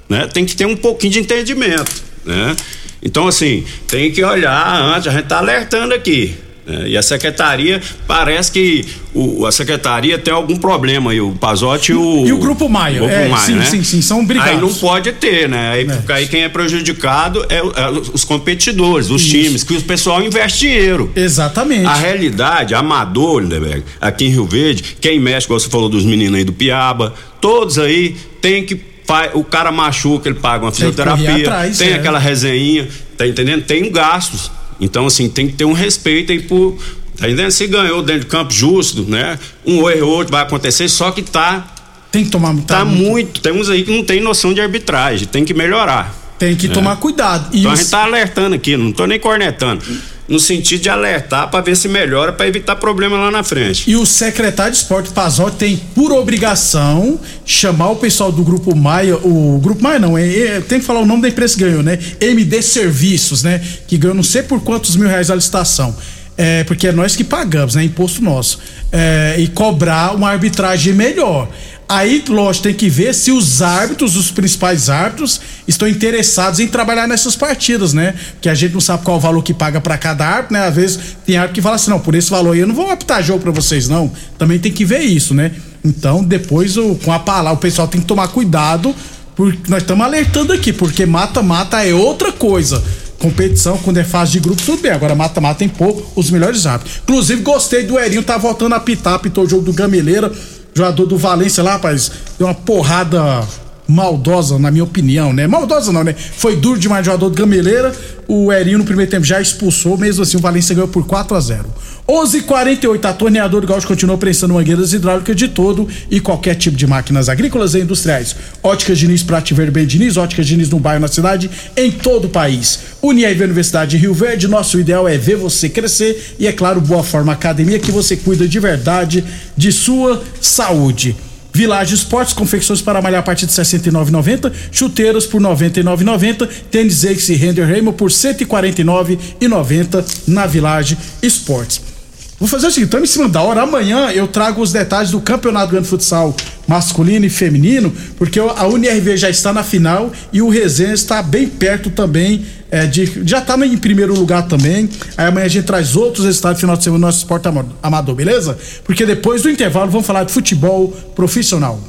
né? 0.07 0.29
Tem 0.31 0.45
que 0.45 0.55
ter 0.55 0.67
um 0.67 0.77
pouquinho 0.77 1.15
de 1.15 1.21
entendimento, 1.21 1.91
né? 2.27 2.55
Então 3.03 3.27
assim, 3.27 3.65
tem 3.89 4.13
que 4.13 4.23
olhar 4.23 4.79
antes, 4.79 5.09
a 5.09 5.13
gente 5.13 5.29
tá 5.29 5.39
alertando 5.39 5.95
aqui, 5.95 6.37
é, 6.69 6.89
e 6.89 6.97
a 6.97 7.03
secretaria, 7.03 7.81
parece 8.09 8.51
que 8.51 8.85
o, 9.15 9.47
a 9.47 9.53
secretaria 9.53 10.19
tem 10.19 10.35
algum 10.35 10.57
problema 10.57 11.13
aí, 11.13 11.21
o 11.21 11.31
Pazotti 11.31 11.93
e 11.93 11.95
o. 11.95 12.27
E 12.27 12.33
o 12.33 12.39
Grupo 12.39 12.69
Maia. 12.69 12.97
O 12.97 13.07
Grupo 13.07 13.15
é, 13.15 13.29
Maia, 13.29 13.45
sim, 13.45 13.55
né? 13.55 13.65
sim, 13.65 13.85
sim, 13.85 14.03
são 14.03 14.27
brigados. 14.27 14.53
Aí 14.53 14.61
não 14.61 14.75
pode 14.75 15.13
ter, 15.13 15.49
né? 15.49 15.71
Aí, 15.71 15.87
é. 15.87 16.13
aí 16.13 16.27
quem 16.27 16.43
é 16.43 16.49
prejudicado 16.49 17.47
é, 17.49 17.59
é 17.59 17.91
os 18.13 18.25
competidores, 18.25 19.11
os 19.11 19.23
Isso. 19.23 19.31
times, 19.31 19.63
que 19.63 19.75
o 19.75 19.83
pessoal 19.83 20.21
investe 20.21 20.67
dinheiro. 20.67 21.13
Exatamente. 21.15 21.87
A 21.87 21.95
realidade, 21.95 22.75
amador, 22.75 23.41
Lindeberg, 23.41 23.85
aqui 24.01 24.25
em 24.25 24.31
Rio 24.31 24.47
Verde, 24.47 24.97
quem 25.01 25.21
mexe, 25.21 25.47
como 25.47 25.61
você 25.61 25.71
falou 25.71 25.89
dos 25.89 26.05
meninos 26.05 26.37
aí 26.37 26.45
do 26.45 26.53
Piaba, 26.53 27.15
todos 27.41 27.79
aí 27.79 28.17
tem 28.41 28.65
que 28.65 28.97
o 29.35 29.45
cara 29.45 29.71
machuca, 29.71 30.29
ele 30.29 30.41
paga 30.41 30.65
uma 30.65 30.73
fisioterapia, 30.73 31.27
tem, 31.27 31.43
atrás, 31.43 31.79
tem 31.79 31.91
é. 31.91 31.95
aquela 31.95 32.19
resenha, 32.19 32.89
tá 33.17 33.25
entendendo? 33.25 33.63
Tem 33.63 33.89
gastos. 33.91 34.51
Então, 34.81 35.07
assim, 35.07 35.29
tem 35.29 35.47
que 35.47 35.55
ter 35.55 35.65
um 35.65 35.73
respeito 35.73 36.33
aí 36.33 36.41
por. 36.41 36.77
Tá 37.17 37.27
entendendo? 37.27 37.51
Se 37.51 37.67
ganhou 37.67 38.03
dentro 38.03 38.23
de 38.23 38.27
campo 38.27 38.53
justo, 38.53 39.05
né? 39.05 39.39
Um 39.65 39.89
erro 39.89 40.09
ou 40.09 40.17
outro 40.19 40.33
vai 40.33 40.43
acontecer, 40.43 40.89
só 40.89 41.11
que 41.11 41.23
tá. 41.23 41.67
Tem 42.13 42.25
que 42.25 42.31
tomar 42.31 42.55
Tá, 42.57 42.79
tá 42.79 42.85
muito. 42.85 43.11
muito. 43.11 43.41
Temos 43.41 43.71
aí 43.71 43.83
que 43.83 43.91
não 43.91 44.05
tem 44.05 44.21
noção 44.21 44.53
de 44.53 44.61
arbitragem, 44.61 45.27
tem 45.27 45.45
que 45.45 45.55
melhorar. 45.55 46.15
Tem 46.39 46.55
que 46.55 46.69
né? 46.69 46.75
tomar 46.75 46.97
cuidado. 46.97 47.55
E 47.55 47.61
então 47.61 47.73
os... 47.73 47.79
a 47.79 47.83
gente 47.83 47.91
tá 47.91 48.05
alertando 48.05 48.55
aqui, 48.55 48.77
não 48.77 48.93
tô 48.93 49.07
nem 49.07 49.19
cornetando 49.19 49.83
no 50.29 50.41
sentido 50.41 50.83
de 50.83 50.89
alertar 50.89 51.51
para 51.51 51.61
ver 51.61 51.77
se 51.77 51.89
melhora 51.89 52.33
para 52.33 52.49
evitar 52.49 52.77
problema 52.77 53.17
lá 53.17 53.31
na 53.31 53.43
frente. 53.43 53.89
E 53.89 53.97
o 53.97 54.05
secretário 54.05 54.73
de 54.73 54.79
esporte 54.79 55.11
Pazotti 55.11 55.57
tem 55.57 55.77
por 55.95 56.13
obrigação 56.13 57.21
chamar 57.45 57.91
o 57.91 57.97
pessoal 57.97 58.33
do 58.33 58.43
grupo 58.43 58.75
Maia, 58.75 59.17
o 59.17 59.59
grupo 59.63 59.83
Maia 59.83 59.99
não, 59.99 60.19
é, 60.19 60.27
é, 60.27 60.61
tem 60.61 60.81
que 60.81 60.85
falar 60.85 61.01
o 61.01 61.07
nome 61.07 61.23
da 61.23 61.29
empresa 61.29 61.57
que 61.57 61.65
ganhou, 61.65 61.83
né? 61.83 61.99
MD 62.21 62.63
Serviços, 62.63 63.43
né? 63.43 63.61
Que 63.87 63.97
ganhou 63.97 64.15
não 64.15 64.23
sei 64.23 64.43
por 64.43 64.61
quantos 64.63 64.97
mil 64.97 65.09
reais 65.09 65.31
a 65.31 65.35
licitação. 65.35 65.97
É, 66.39 66.65
porque 66.65 66.89
é 66.89 66.93
nós 66.93 67.17
que 67.17 67.25
pagamos, 67.25 67.75
né? 67.77 67.85
Imposto 67.85 68.23
nosso. 68.23 68.59
É, 68.93 69.37
e 69.39 69.49
cobrar 69.49 70.15
uma 70.15 70.31
arbitragem 70.31 70.93
melhor. 70.93 71.49
Aí, 71.89 72.23
lógico, 72.29 72.65
tem 72.65 72.75
que 72.75 72.91
ver 72.91 73.15
se 73.15 73.31
os 73.31 73.63
árbitros, 73.63 74.17
os 74.17 74.31
principais 74.31 74.91
árbitros, 74.91 75.41
estão 75.67 75.89
interessados 75.89 76.61
em 76.61 76.67
trabalhar 76.67 77.07
nessas 77.07 77.37
partidas, 77.37 77.93
né? 77.93 78.15
Porque 78.33 78.49
a 78.49 78.55
gente 78.55 78.73
não 78.73 78.81
sabe 78.81 79.05
qual 79.05 79.17
o 79.17 79.21
valor 79.21 79.43
que 79.43 79.55
paga 79.55 79.81
para 79.81 79.99
cada 79.99 80.27
árbitro, 80.27 80.55
né? 80.55 80.67
Às 80.67 80.75
vezes 80.75 80.99
tem 81.25 81.37
árbitro 81.37 81.55
que 81.55 81.63
fala 81.63 81.77
assim: 81.77 81.91
não, 81.91 82.01
por 82.01 82.15
esse 82.15 82.31
valor 82.31 82.53
aí 82.53 82.61
eu 82.61 82.67
não 82.67 82.75
vou 82.75 82.91
apitar 82.91 83.23
jogo 83.23 83.41
para 83.41 83.51
vocês, 83.51 83.89
não. 83.89 84.11
Também 84.39 84.59
tem 84.59 84.73
que 84.73 84.85
ver 84.85 85.01
isso, 85.01 85.35
né? 85.35 85.53
Então, 85.85 86.23
depois, 86.23 86.77
o, 86.77 86.97
com 86.97 87.13
a 87.13 87.19
palavra, 87.19 87.59
o 87.59 87.61
pessoal 87.61 87.87
tem 87.87 88.01
que 88.01 88.07
tomar 88.07 88.29
cuidado, 88.29 88.95
porque 89.35 89.71
nós 89.71 89.83
estamos 89.83 90.05
alertando 90.05 90.53
aqui, 90.53 90.73
porque 90.73 91.07
mata-mata 91.07 91.85
é 91.85 91.95
outra 91.95 92.33
coisa 92.33 92.83
competição, 93.19 93.79
quando 93.79 93.97
é 93.97 94.05
fase 94.05 94.33
de 94.33 94.41
grupo, 94.41 94.61
tudo 94.63 94.83
bem. 94.83 94.93
Agora 94.93 95.15
mata-mata 95.15 95.61
tem 95.61 95.69
pouco, 95.71 96.07
os 96.15 96.31
melhores 96.31 96.67
árbitros. 96.67 96.99
Inclusive, 97.03 97.41
gostei 97.41 97.83
do 97.83 97.99
Erinho, 97.99 98.23
tá 98.23 98.37
voltando 98.37 98.75
a 98.75 98.81
pitar, 98.81 99.15
apitou 99.15 99.45
o 99.45 99.49
jogo 99.49 99.65
do 99.65 99.73
Gameleira 99.73 100.31
jogador 100.77 101.07
do 101.07 101.17
Valência 101.17 101.63
lá, 101.63 101.73
rapaz, 101.73 102.13
deu 102.39 102.47
uma 102.47 102.55
porrada 102.55 103.43
maldosa, 103.89 104.59
na 104.59 104.71
minha 104.71 104.85
opinião, 104.85 105.33
né? 105.33 105.47
Maldosa 105.47 105.93
não, 105.93 106.03
né? 106.03 106.15
Foi 106.15 106.57
duro 106.57 106.79
demais 106.79 107.03
o 107.03 107.05
jogador 107.07 107.31
do 107.31 107.37
Gameleira. 107.37 107.95
O 108.29 108.53
Erinho 108.53 108.79
no 108.79 108.85
primeiro 108.85 109.11
tempo 109.11 109.25
já 109.25 109.41
expulsou, 109.41 109.97
mesmo 109.97 110.23
assim 110.23 110.37
o 110.37 110.41
Valência 110.41 110.75
ganhou 110.75 110.89
por 110.89 111.07
4 111.07 111.37
a 111.37 111.41
0 111.41 111.65
11:48 112.09 113.05
a 113.05 113.13
torneadora 113.13 113.61
do 113.63 113.67
Gaúcho 113.69 113.87
continua 113.87 114.17
prestando 114.17 114.55
mangueiras 114.55 114.93
hidráulicas 114.93 115.35
de 115.35 115.49
todo 115.49 115.89
e 116.11 116.21
qualquer 116.21 116.55
tipo 116.55 116.77
de 116.77 116.87
máquinas 116.87 117.29
agrícolas 117.29 117.75
e 117.75 117.81
industriais. 117.81 118.35
Óticas 118.63 118.99
Diniz, 118.99 119.23
Prate 119.23 119.55
Verben 119.55 119.87
Diniz, 119.87 120.17
Óticas 120.17 120.47
Diniz 120.47 120.69
no 120.69 120.79
bairro, 120.79 121.01
na 121.01 121.09
cidade, 121.09 121.51
em 121.77 121.91
todo 121.91 122.27
o 122.27 122.29
país. 122.29 122.79
Uniav 123.03 123.43
Universidade 123.43 123.93
de 123.93 123.97
Rio 123.97 124.15
Verde, 124.15 124.47
nosso 124.49 124.79
ideal 124.79 125.09
é 125.09 125.19
ver 125.19 125.37
você 125.37 125.69
crescer 125.69 126.35
e, 126.39 126.47
é 126.47 126.53
claro, 126.53 126.81
Boa 126.81 127.03
Forma 127.03 127.33
Academia, 127.33 127.79
que 127.79 127.91
você 127.91 128.17
cuida 128.17 128.47
de 128.47 128.59
verdade 128.61 129.25
de 129.57 129.73
sua 129.73 130.23
saúde. 130.41 131.17
Village 131.57 131.95
Esportes, 131.95 132.35
confecções 132.35 132.83
para 132.83 133.01
malhar 133.01 133.21
a 133.21 133.23
partir 133.23 133.47
de 133.47 133.57
R$ 133.57 133.63
69,90, 133.63 134.53
chuteiros 134.71 135.25
por 135.25 135.41
R$ 135.41 135.49
99,90, 135.49 136.47
tênis 136.71 137.03
Ace 137.03 137.33
e 137.33 137.37
Render 137.37 137.65
Raymond 137.65 137.97
por 137.97 138.11
R$ 138.11 138.15
149,90 138.15 140.05
na 140.29 140.45
Village 140.45 140.99
Esportes. 141.23 141.96
Vou 142.39 142.47
fazer 142.47 142.67
o 142.67 142.71
seguinte, 142.71 142.89
estamos 142.89 143.09
em 143.09 143.13
cima 143.13 143.29
da 143.29 143.41
hora. 143.41 143.63
Amanhã 143.63 144.11
eu 144.11 144.29
trago 144.29 144.61
os 144.61 144.71
detalhes 144.71 145.11
do 145.11 145.21
Campeonato 145.21 145.73
Grande 145.73 145.89
Futsal 145.89 146.35
masculino 146.69 147.25
e 147.25 147.31
feminino, 147.31 147.95
porque 148.19 148.39
a 148.39 148.67
UNRV 148.67 149.17
já 149.17 149.31
está 149.31 149.53
na 149.53 149.63
final 149.63 150.13
e 150.33 150.43
o 150.43 150.49
Resenha 150.49 150.93
está 150.93 151.23
bem 151.23 151.49
perto 151.49 151.91
também. 151.91 152.45
É, 152.69 152.85
de, 152.85 153.23
já 153.25 153.39
está 153.39 153.57
em 153.65 153.79
primeiro 153.79 154.13
lugar 154.13 154.43
também. 154.49 154.91
Aí 155.17 155.27
amanhã 155.27 155.47
a 155.47 155.49
gente 155.49 155.65
traz 155.65 155.97
outros 155.97 156.27
resultados 156.27 156.61
final 156.61 156.77
de 156.77 156.85
semana 156.85 156.99
do 156.99 157.07
nosso 157.07 157.19
esporte 157.19 157.49
amador, 157.83 158.15
beleza? 158.15 158.59
Porque 158.85 159.07
depois 159.07 159.43
do 159.43 159.51
intervalo 159.51 159.91
vamos 159.91 160.07
falar 160.07 160.25
de 160.25 160.33
futebol 160.33 160.89
profissional. 161.15 161.81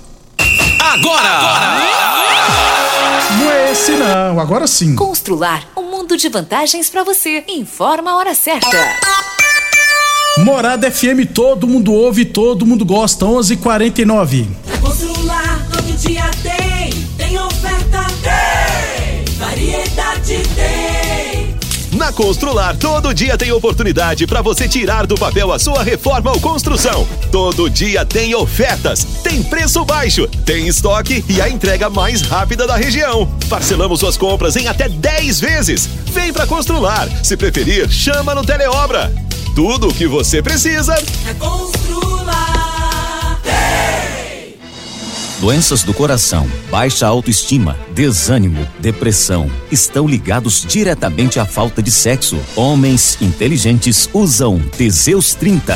Agora! 0.80 1.28
Agora! 1.28 1.98
Não 3.40 3.52
é 3.52 3.72
esse 3.72 3.92
não, 3.92 4.40
agora 4.40 4.66
sim. 4.66 4.96
Constrular 4.96 5.68
um 5.76 5.92
mundo 5.92 6.16
de 6.16 6.30
vantagens 6.30 6.90
para 6.90 7.04
você. 7.04 7.44
Informa 7.50 8.12
a 8.12 8.16
hora 8.16 8.34
certa. 8.34 8.78
Morada 10.44 10.90
FM, 10.92 11.26
todo 11.34 11.68
mundo 11.68 11.92
ouve, 11.94 12.24
todo 12.24 12.66
mundo 12.66 12.86
gosta. 12.86 13.26
11:49. 13.26 14.48
Constrular 14.82 15.68
todo 15.72 15.98
dia 15.98 16.30
tem, 16.44 16.92
tem 17.18 17.40
oferta 17.40 18.06
tem, 18.22 19.36
variedade 19.36 20.42
tem. 20.56 21.58
Na 21.98 22.14
Constrular, 22.14 22.78
todo 22.78 23.14
dia 23.14 23.36
tem 23.38 23.52
oportunidade 23.52 24.28
para 24.28 24.42
você 24.42 24.68
tirar 24.68 25.08
do 25.08 25.16
papel 25.16 25.52
a 25.52 25.58
sua 25.58 25.82
reforma 25.82 26.32
ou 26.32 26.40
construção. 26.40 27.08
Todo 27.32 27.70
dia 27.70 28.06
tem 28.06 28.36
ofertas, 28.36 29.04
tem 29.24 29.42
preço 29.42 29.84
baixo, 29.84 30.28
tem 30.46 30.68
estoque 30.68 31.26
e 31.28 31.42
a 31.42 31.50
entrega 31.50 31.90
mais 31.90 32.22
rápida 32.22 32.68
da 32.68 32.76
região. 32.76 33.28
Parcelamos 33.50 34.00
suas 34.00 34.16
compras 34.16 34.56
em 34.56 34.68
até 34.68 34.88
10 34.88 35.40
vezes. 35.40 35.90
Vem 36.14 36.32
para 36.32 36.46
Constrular. 36.46 37.10
Se 37.24 37.36
preferir, 37.36 37.90
chama 37.90 38.36
no 38.36 38.46
Teleobra 38.46 39.12
tudo 39.58 39.88
o 39.88 39.94
que 39.94 40.06
você 40.06 40.40
precisa. 40.40 40.94
É 41.28 41.34
Constrular. 41.34 43.42
Doenças 45.42 45.82
do 45.82 45.96
coração, 45.96 46.48
baixa 46.70 47.08
autoestima, 47.08 47.76
desânimo, 47.92 48.68
depressão 48.78 49.50
estão 49.72 50.08
ligados 50.08 50.64
diretamente 50.64 51.40
à 51.40 51.46
falta 51.46 51.82
de 51.82 51.90
sexo. 51.90 52.38
Homens 52.56 53.18
inteligentes 53.20 54.08
usam 54.14 54.60
Teseus 54.60 55.34
30 55.34 55.76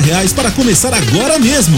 reais 0.01 0.33
para 0.33 0.51
começar 0.51 0.93
agora 0.93 1.39
mesmo. 1.39 1.77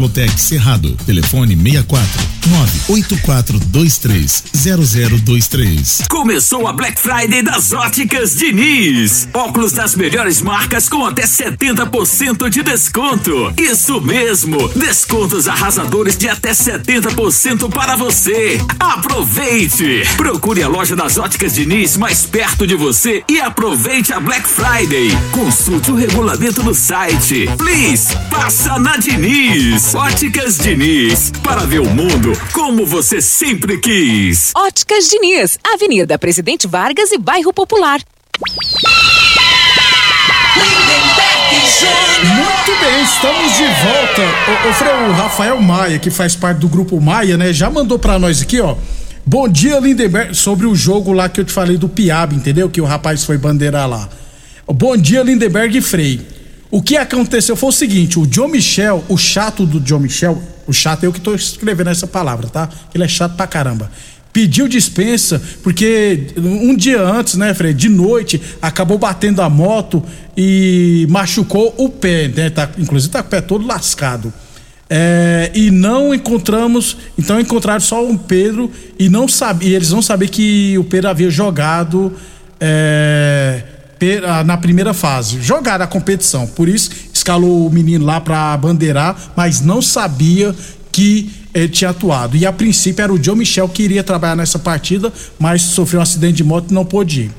Solotec 0.00 0.40
Cerrado. 0.40 0.96
Telefone 1.04 1.54
64 1.54 2.08
98423 2.48 4.44
0023. 4.54 6.02
Começou 6.08 6.66
a 6.66 6.72
Black 6.72 6.98
Friday 6.98 7.42
das 7.42 7.72
Óticas 7.72 8.34
Diniz. 8.34 9.28
Óculos 9.34 9.72
das 9.72 9.94
melhores 9.94 10.40
marcas 10.40 10.88
com 10.88 11.04
até 11.04 11.24
70% 11.24 12.48
de 12.48 12.62
desconto. 12.62 13.52
Isso 13.58 14.00
mesmo, 14.00 14.68
descontos 14.68 15.46
arrasadores 15.46 16.16
de 16.16 16.28
até 16.28 16.52
70% 16.52 17.68
para 17.70 17.94
você. 17.96 18.58
Aproveite! 18.78 20.02
Procure 20.16 20.62
a 20.62 20.68
loja 20.68 20.96
das 20.96 21.18
Óticas 21.18 21.54
Diniz 21.54 21.98
mais 21.98 22.24
perto 22.24 22.66
de 22.66 22.74
você 22.74 23.22
e 23.28 23.38
aproveite 23.38 24.14
a 24.14 24.20
Black 24.20 24.48
Friday. 24.48 25.10
Consulte 25.32 25.90
o 25.90 25.94
regulamento 25.94 26.62
no 26.62 26.74
site. 26.74 27.48
Please, 27.58 28.16
passa 28.30 28.78
na 28.78 28.96
Diniz. 28.96 29.89
Óticas 29.94 30.56
Diniz, 30.56 31.32
para 31.42 31.66
ver 31.66 31.80
o 31.80 31.90
mundo 31.90 32.32
como 32.52 32.86
você 32.86 33.20
sempre 33.20 33.76
quis. 33.78 34.52
Óticas 34.56 35.08
Diniz, 35.08 35.58
Avenida 35.64 36.16
Presidente 36.16 36.68
Vargas 36.68 37.10
e 37.10 37.18
Bairro 37.18 37.52
Popular. 37.52 38.00
Muito 42.22 42.80
bem, 42.80 43.02
estamos 43.02 43.56
de 43.56 43.64
volta. 43.64 44.22
O, 44.46 45.06
o, 45.06 45.10
o 45.10 45.12
Rafael 45.12 45.60
Maia, 45.60 45.98
que 45.98 46.10
faz 46.10 46.36
parte 46.36 46.58
do 46.58 46.68
grupo 46.68 47.00
Maia, 47.00 47.36
né? 47.36 47.52
Já 47.52 47.68
mandou 47.68 47.98
pra 47.98 48.16
nós 48.16 48.42
aqui, 48.42 48.60
ó. 48.60 48.76
Bom 49.26 49.48
dia, 49.48 49.80
Lindenberg, 49.80 50.36
sobre 50.36 50.66
o 50.66 50.74
jogo 50.74 51.12
lá 51.12 51.28
que 51.28 51.40
eu 51.40 51.44
te 51.44 51.52
falei 51.52 51.76
do 51.76 51.88
Piab, 51.88 52.32
entendeu? 52.34 52.70
Que 52.70 52.80
o 52.80 52.84
rapaz 52.84 53.24
foi 53.24 53.36
bandeirar 53.36 53.88
lá. 53.88 54.08
Bom 54.66 54.96
dia, 54.96 55.24
Lindenberg 55.24 55.76
e 55.76 55.82
Frei. 55.82 56.39
O 56.70 56.80
que 56.80 56.96
aconteceu 56.96 57.56
foi 57.56 57.68
o 57.68 57.72
seguinte: 57.72 58.18
o 58.18 58.26
John 58.26 58.48
Michel, 58.48 59.04
o 59.08 59.16
chato 59.16 59.66
do 59.66 59.80
John 59.80 59.98
Michel, 59.98 60.40
o 60.66 60.72
chato 60.72 61.04
é 61.04 61.06
eu 61.06 61.12
que 61.12 61.20
tô 61.20 61.34
escrevendo 61.34 61.90
essa 61.90 62.06
palavra, 62.06 62.48
tá? 62.48 62.68
Ele 62.94 63.04
é 63.04 63.08
chato 63.08 63.34
pra 63.34 63.46
caramba. 63.46 63.90
Pediu 64.32 64.68
dispensa 64.68 65.42
porque 65.60 66.28
um 66.36 66.76
dia 66.76 67.02
antes, 67.02 67.34
né, 67.34 67.52
Fred, 67.52 67.76
de 67.76 67.88
noite, 67.88 68.40
acabou 68.62 68.96
batendo 68.96 69.42
a 69.42 69.50
moto 69.50 70.04
e 70.36 71.04
machucou 71.10 71.74
o 71.76 71.88
pé, 71.88 72.28
né? 72.28 72.48
Tá, 72.48 72.70
inclusive 72.78 73.12
tá 73.12 73.22
com 73.22 73.26
o 73.26 73.30
pé 73.30 73.40
todo 73.40 73.66
lascado. 73.66 74.32
É, 74.88 75.50
e 75.54 75.70
não 75.70 76.14
encontramos, 76.14 76.96
então 77.16 77.40
encontraram 77.40 77.80
só 77.80 78.04
o 78.04 78.18
Pedro 78.18 78.70
e 78.98 79.08
não 79.08 79.28
sabia, 79.28 79.76
eles 79.76 79.90
não 79.90 80.02
sabiam 80.02 80.28
que 80.28 80.76
o 80.78 80.82
Pedro 80.84 81.10
havia 81.10 81.30
jogado 81.30 82.12
é, 82.60 83.62
na 84.46 84.56
primeira 84.56 84.94
fase, 84.94 85.40
jogar 85.42 85.80
a 85.82 85.86
competição. 85.86 86.46
Por 86.46 86.68
isso 86.68 86.90
escalou 87.12 87.66
o 87.66 87.70
menino 87.70 88.04
lá 88.04 88.20
para 88.20 88.56
bandeirar, 88.56 89.32
mas 89.36 89.60
não 89.60 89.82
sabia 89.82 90.54
que 90.90 91.30
ele 91.52 91.68
tinha 91.68 91.90
atuado. 91.90 92.36
E 92.36 92.46
a 92.46 92.52
princípio 92.52 93.02
era 93.02 93.12
o 93.12 93.22
Joe 93.22 93.36
Michel 93.36 93.68
que 93.68 93.82
iria 93.82 94.02
trabalhar 94.02 94.36
nessa 94.36 94.58
partida, 94.58 95.12
mas 95.38 95.62
sofreu 95.62 96.00
um 96.00 96.02
acidente 96.02 96.36
de 96.36 96.44
moto 96.44 96.70
e 96.70 96.74
não 96.74 96.84
pôde 96.84 97.22
ir. 97.22 97.30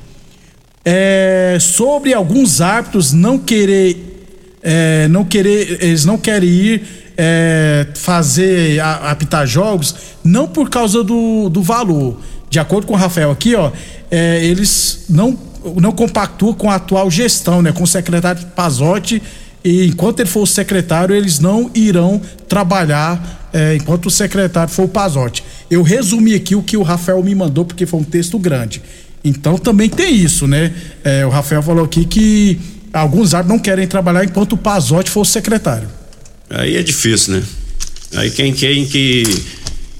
É, 0.84 1.58
sobre 1.60 2.14
alguns 2.14 2.60
árbitros 2.60 3.14
não 3.14 3.38
querer, 3.38 4.26
é, 4.64 5.08
não 5.08 5.24
querer, 5.24 5.84
eles 5.84 6.06
não 6.06 6.18
querem 6.18 6.50
ir 6.50 6.84
é, 7.18 7.88
fazer 7.96 8.80
a, 8.80 9.12
apitar 9.12 9.46
jogos, 9.46 9.96
não 10.24 10.48
por 10.48 10.70
causa 10.70 11.04
do, 11.04 11.50
do 11.50 11.62
valor. 11.62 12.18
De 12.50 12.60
acordo 12.60 12.88
com 12.88 12.94
o 12.94 12.98
Rafael 12.98 13.32
aqui, 13.32 13.56
ó, 13.56 13.72
eles 14.12 15.06
não 15.08 15.38
não 15.80 15.92
compactua 15.92 16.54
com 16.54 16.70
a 16.70 16.76
atual 16.76 17.10
gestão, 17.12 17.62
né, 17.62 17.72
com 17.72 17.84
o 17.84 17.88
secretário 17.88 18.46
Pazotti 18.56 19.22
e 19.64 19.86
enquanto 19.86 20.20
ele 20.22 20.30
for 20.30 20.42
o 20.42 20.48
secretário, 20.48 21.16
eles 21.16 21.40
não 21.40 21.70
irão 21.76 22.20
trabalhar 22.48 23.50
é, 23.54 23.76
enquanto 23.76 24.08
o 24.08 24.12
secretário 24.12 24.74
for 24.74 24.84
o 24.84 24.88
Pazotti. 24.88 25.44
Eu 25.70 25.84
resumi 25.84 26.34
aqui 26.34 26.56
o 26.56 26.64
que 26.64 26.76
o 26.76 26.82
Rafael 26.82 27.22
me 27.24 27.34
mandou, 27.36 27.64
porque 27.64 27.86
foi 27.86 28.00
um 28.00 28.04
texto 28.04 28.40
grande. 28.40 28.82
Então 29.24 29.58
também 29.58 29.88
tem 29.88 30.16
isso, 30.16 30.48
né? 30.48 30.74
É, 31.04 31.26
o 31.26 31.30
Rafael 31.30 31.62
falou 31.62 31.86
aqui 31.86 32.06
que 32.06 32.60
alguns 32.92 33.36
árbitros 33.36 33.58
não 33.58 33.64
querem 33.64 33.88
trabalhar 33.88 34.24
enquanto 34.24 34.54
o 34.54 34.58
Pazotti 34.58 35.12
for 35.12 35.22
o 35.22 35.26
secretário. 35.26 35.88
Aí 36.50 36.76
é 36.76 36.82
difícil, 36.82 37.36
né? 37.36 37.44
Aí 38.16 38.32
quem, 38.32 38.52
quem 38.52 38.86
que 38.86 39.24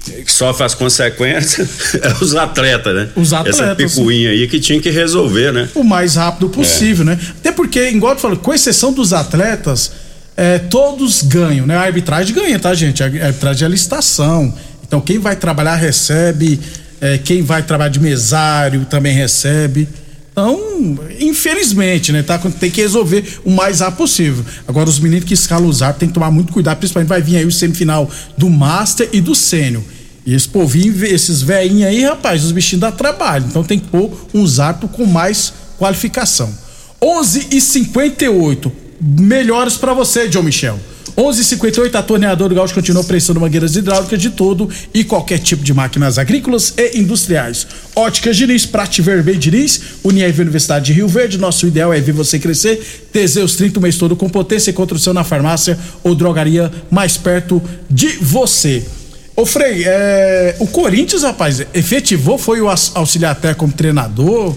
que 0.04 0.32
sofre 0.32 0.64
as 0.64 0.74
consequências 0.74 1.94
é 2.02 2.12
os 2.20 2.34
atletas, 2.34 2.94
né? 2.94 3.08
Os 3.14 3.32
atletas. 3.32 3.60
Essa 3.60 3.74
picuinha 3.76 4.30
aí 4.30 4.48
que 4.48 4.58
tinha 4.58 4.80
que 4.80 4.90
resolver, 4.90 5.52
né? 5.52 5.68
O 5.74 5.84
mais 5.84 6.16
rápido 6.16 6.48
possível, 6.48 7.02
é. 7.02 7.14
né? 7.14 7.20
Até 7.38 7.52
porque, 7.52 7.88
igual 7.88 8.14
eu 8.14 8.18
falo, 8.18 8.36
com 8.36 8.52
exceção 8.52 8.92
dos 8.92 9.12
atletas, 9.12 9.92
é, 10.36 10.58
todos 10.58 11.22
ganham, 11.22 11.66
né? 11.66 11.76
A 11.76 11.82
arbitragem 11.82 12.34
ganha, 12.34 12.58
tá, 12.58 12.74
gente? 12.74 13.02
A 13.02 13.06
arbitragem 13.06 13.66
é 13.66 13.70
licitação. 13.70 14.52
Então, 14.86 15.00
quem 15.00 15.18
vai 15.18 15.36
trabalhar 15.36 15.76
recebe, 15.76 16.58
é, 17.00 17.18
quem 17.18 17.42
vai 17.42 17.62
trabalhar 17.62 17.90
de 17.90 18.00
mesário 18.00 18.84
também 18.84 19.14
recebe. 19.14 19.88
Então, 20.32 20.58
infelizmente, 21.20 22.10
né? 22.10 22.22
Tá, 22.22 22.38
tem 22.38 22.70
que 22.70 22.80
resolver 22.80 23.40
o 23.44 23.50
mais 23.50 23.80
rápido 23.80 23.98
possível. 23.98 24.44
Agora, 24.66 24.88
os 24.88 24.98
meninos 24.98 25.26
que 25.26 25.34
escalam 25.34 25.68
os 25.68 25.82
árbitros 25.82 26.00
tem 26.00 26.08
que 26.08 26.14
tomar 26.14 26.30
muito 26.30 26.52
cuidado, 26.52 26.78
principalmente 26.78 27.08
vai 27.08 27.20
vir 27.20 27.36
aí 27.36 27.44
o 27.44 27.52
semifinal 27.52 28.10
do 28.36 28.48
Master 28.48 29.08
e 29.12 29.20
do 29.20 29.34
Sênior. 29.34 29.82
E 30.24 30.34
esse 30.34 30.48
povinho, 30.48 31.04
esses 31.04 31.42
velhinhos 31.42 31.88
aí, 31.88 32.02
rapaz, 32.02 32.44
os 32.44 32.52
bichinhos 32.52 32.80
dá 32.80 32.90
trabalho. 32.90 33.44
Então 33.46 33.62
tem 33.62 33.78
que 33.78 33.88
pôr 33.88 34.10
uns 34.32 34.58
árbitros 34.58 34.92
com 34.92 35.04
mais 35.04 35.52
qualificação. 35.78 36.52
11 37.02 37.48
e 37.50 37.60
58 37.60 38.72
melhores 39.00 39.76
para 39.76 39.92
você, 39.92 40.28
John 40.28 40.44
Michel. 40.44 40.78
11:58 41.16 41.94
a 41.94 42.02
torneadora 42.02 42.54
Gaúcho 42.54 42.74
continua 42.74 43.04
prestando 43.04 43.40
mangueiras 43.40 43.76
hidráulicas 43.76 44.20
de 44.20 44.30
todo 44.30 44.68
e 44.94 45.04
qualquer 45.04 45.38
tipo 45.38 45.62
de 45.62 45.74
máquinas 45.74 46.18
agrícolas 46.18 46.74
e 46.76 46.98
industriais. 46.98 47.66
Óticas 47.94 48.36
Diniz, 48.36 48.64
Prate 48.64 49.02
Vermelho 49.02 49.38
Diniz, 49.38 49.80
Unieve 50.02 50.40
Universidade 50.42 50.86
de 50.86 50.92
Rio 50.94 51.08
Verde. 51.08 51.38
Nosso 51.38 51.66
ideal 51.66 51.92
é 51.92 52.00
ver 52.00 52.12
você 52.12 52.38
crescer. 52.38 53.08
Teseus 53.12 53.56
30 53.56 53.78
o 53.78 53.82
mês 53.82 53.96
todo 53.96 54.16
com 54.16 54.28
potência 54.28 54.70
e 54.70 54.72
construção 54.72 55.12
na 55.12 55.24
farmácia 55.24 55.78
ou 56.02 56.14
drogaria 56.14 56.70
mais 56.90 57.16
perto 57.16 57.62
de 57.90 58.08
você. 58.20 58.82
Ô 59.34 59.46
Frei, 59.46 59.84
é, 59.86 60.56
o 60.58 60.66
Corinthians, 60.66 61.22
rapaz, 61.22 61.64
efetivou, 61.72 62.36
foi 62.36 62.60
o 62.60 62.68
auxiliar 62.68 63.32
até 63.32 63.54
como 63.54 63.72
treinador? 63.72 64.54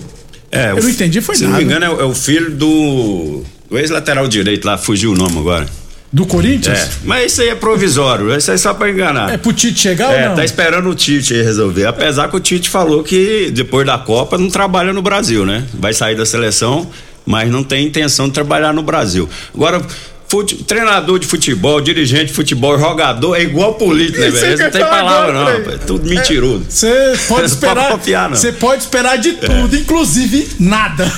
É, 0.51 0.71
eu 0.71 0.83
não 0.83 0.89
entendi, 0.89 1.21
foi 1.21 1.35
se 1.35 1.43
nada. 1.43 1.57
Se 1.57 1.63
não 1.63 1.69
me 1.69 1.75
engano, 1.75 1.99
é, 1.99 2.03
é 2.03 2.05
o 2.05 2.13
filho 2.13 2.51
do, 2.51 3.43
do 3.69 3.77
ex-lateral 3.77 4.27
direito 4.27 4.65
lá, 4.65 4.77
fugiu 4.77 5.11
o 5.11 5.15
nome 5.15 5.37
agora. 5.39 5.65
Do 6.11 6.25
Corinthians? 6.25 6.77
É, 6.77 6.89
mas 7.03 7.31
isso 7.31 7.41
aí 7.41 7.49
é 7.49 7.55
provisório, 7.55 8.35
isso 8.35 8.49
aí 8.49 8.55
é 8.55 8.57
só 8.57 8.73
pra 8.73 8.89
enganar. 8.89 9.33
É 9.33 9.37
pro 9.37 9.51
Tite 9.51 9.79
chegar 9.79 10.13
é, 10.13 10.23
ou 10.23 10.29
não? 10.29 10.35
tá 10.37 10.45
esperando 10.45 10.89
o 10.89 10.95
Tite 10.95 11.33
aí 11.33 11.41
resolver. 11.41 11.85
Apesar 11.85 12.29
que 12.29 12.37
o 12.37 12.39
Tite 12.39 12.69
falou 12.69 13.03
que 13.03 13.51
depois 13.51 13.85
da 13.85 13.97
Copa 13.97 14.37
não 14.37 14.49
trabalha 14.49 14.93
no 14.93 15.01
Brasil, 15.01 15.45
né? 15.45 15.65
Vai 15.73 15.93
sair 15.93 16.15
da 16.15 16.25
seleção, 16.25 16.89
mas 17.25 17.49
não 17.49 17.63
tem 17.63 17.85
intenção 17.85 18.27
de 18.27 18.33
trabalhar 18.33 18.73
no 18.73 18.81
Brasil. 18.81 19.27
Agora, 19.53 19.81
Fute, 20.35 20.55
treinador 20.65 21.17
de 21.17 21.25
futebol, 21.25 21.79
dirigente 21.79 22.25
de 22.25 22.33
futebol, 22.33 22.77
jogador, 22.77 23.35
é 23.35 23.43
igual 23.43 23.75
político, 23.75 24.19
né, 24.19 24.29
velho? 24.29 24.63
Não 24.63 24.69
tem 24.69 24.81
palavra, 24.81 25.31
não, 25.31 25.49
é 25.49 25.77
tudo 25.77 26.09
mentiroso. 26.09 26.65
Você 26.67 27.13
pode 27.29 27.45
esperar. 27.47 27.97
Você 28.31 28.51
pode 28.51 28.83
esperar 28.83 29.17
de 29.17 29.31
tudo, 29.31 29.73
é. 29.73 29.79
inclusive 29.79 30.45
nada. 30.59 31.09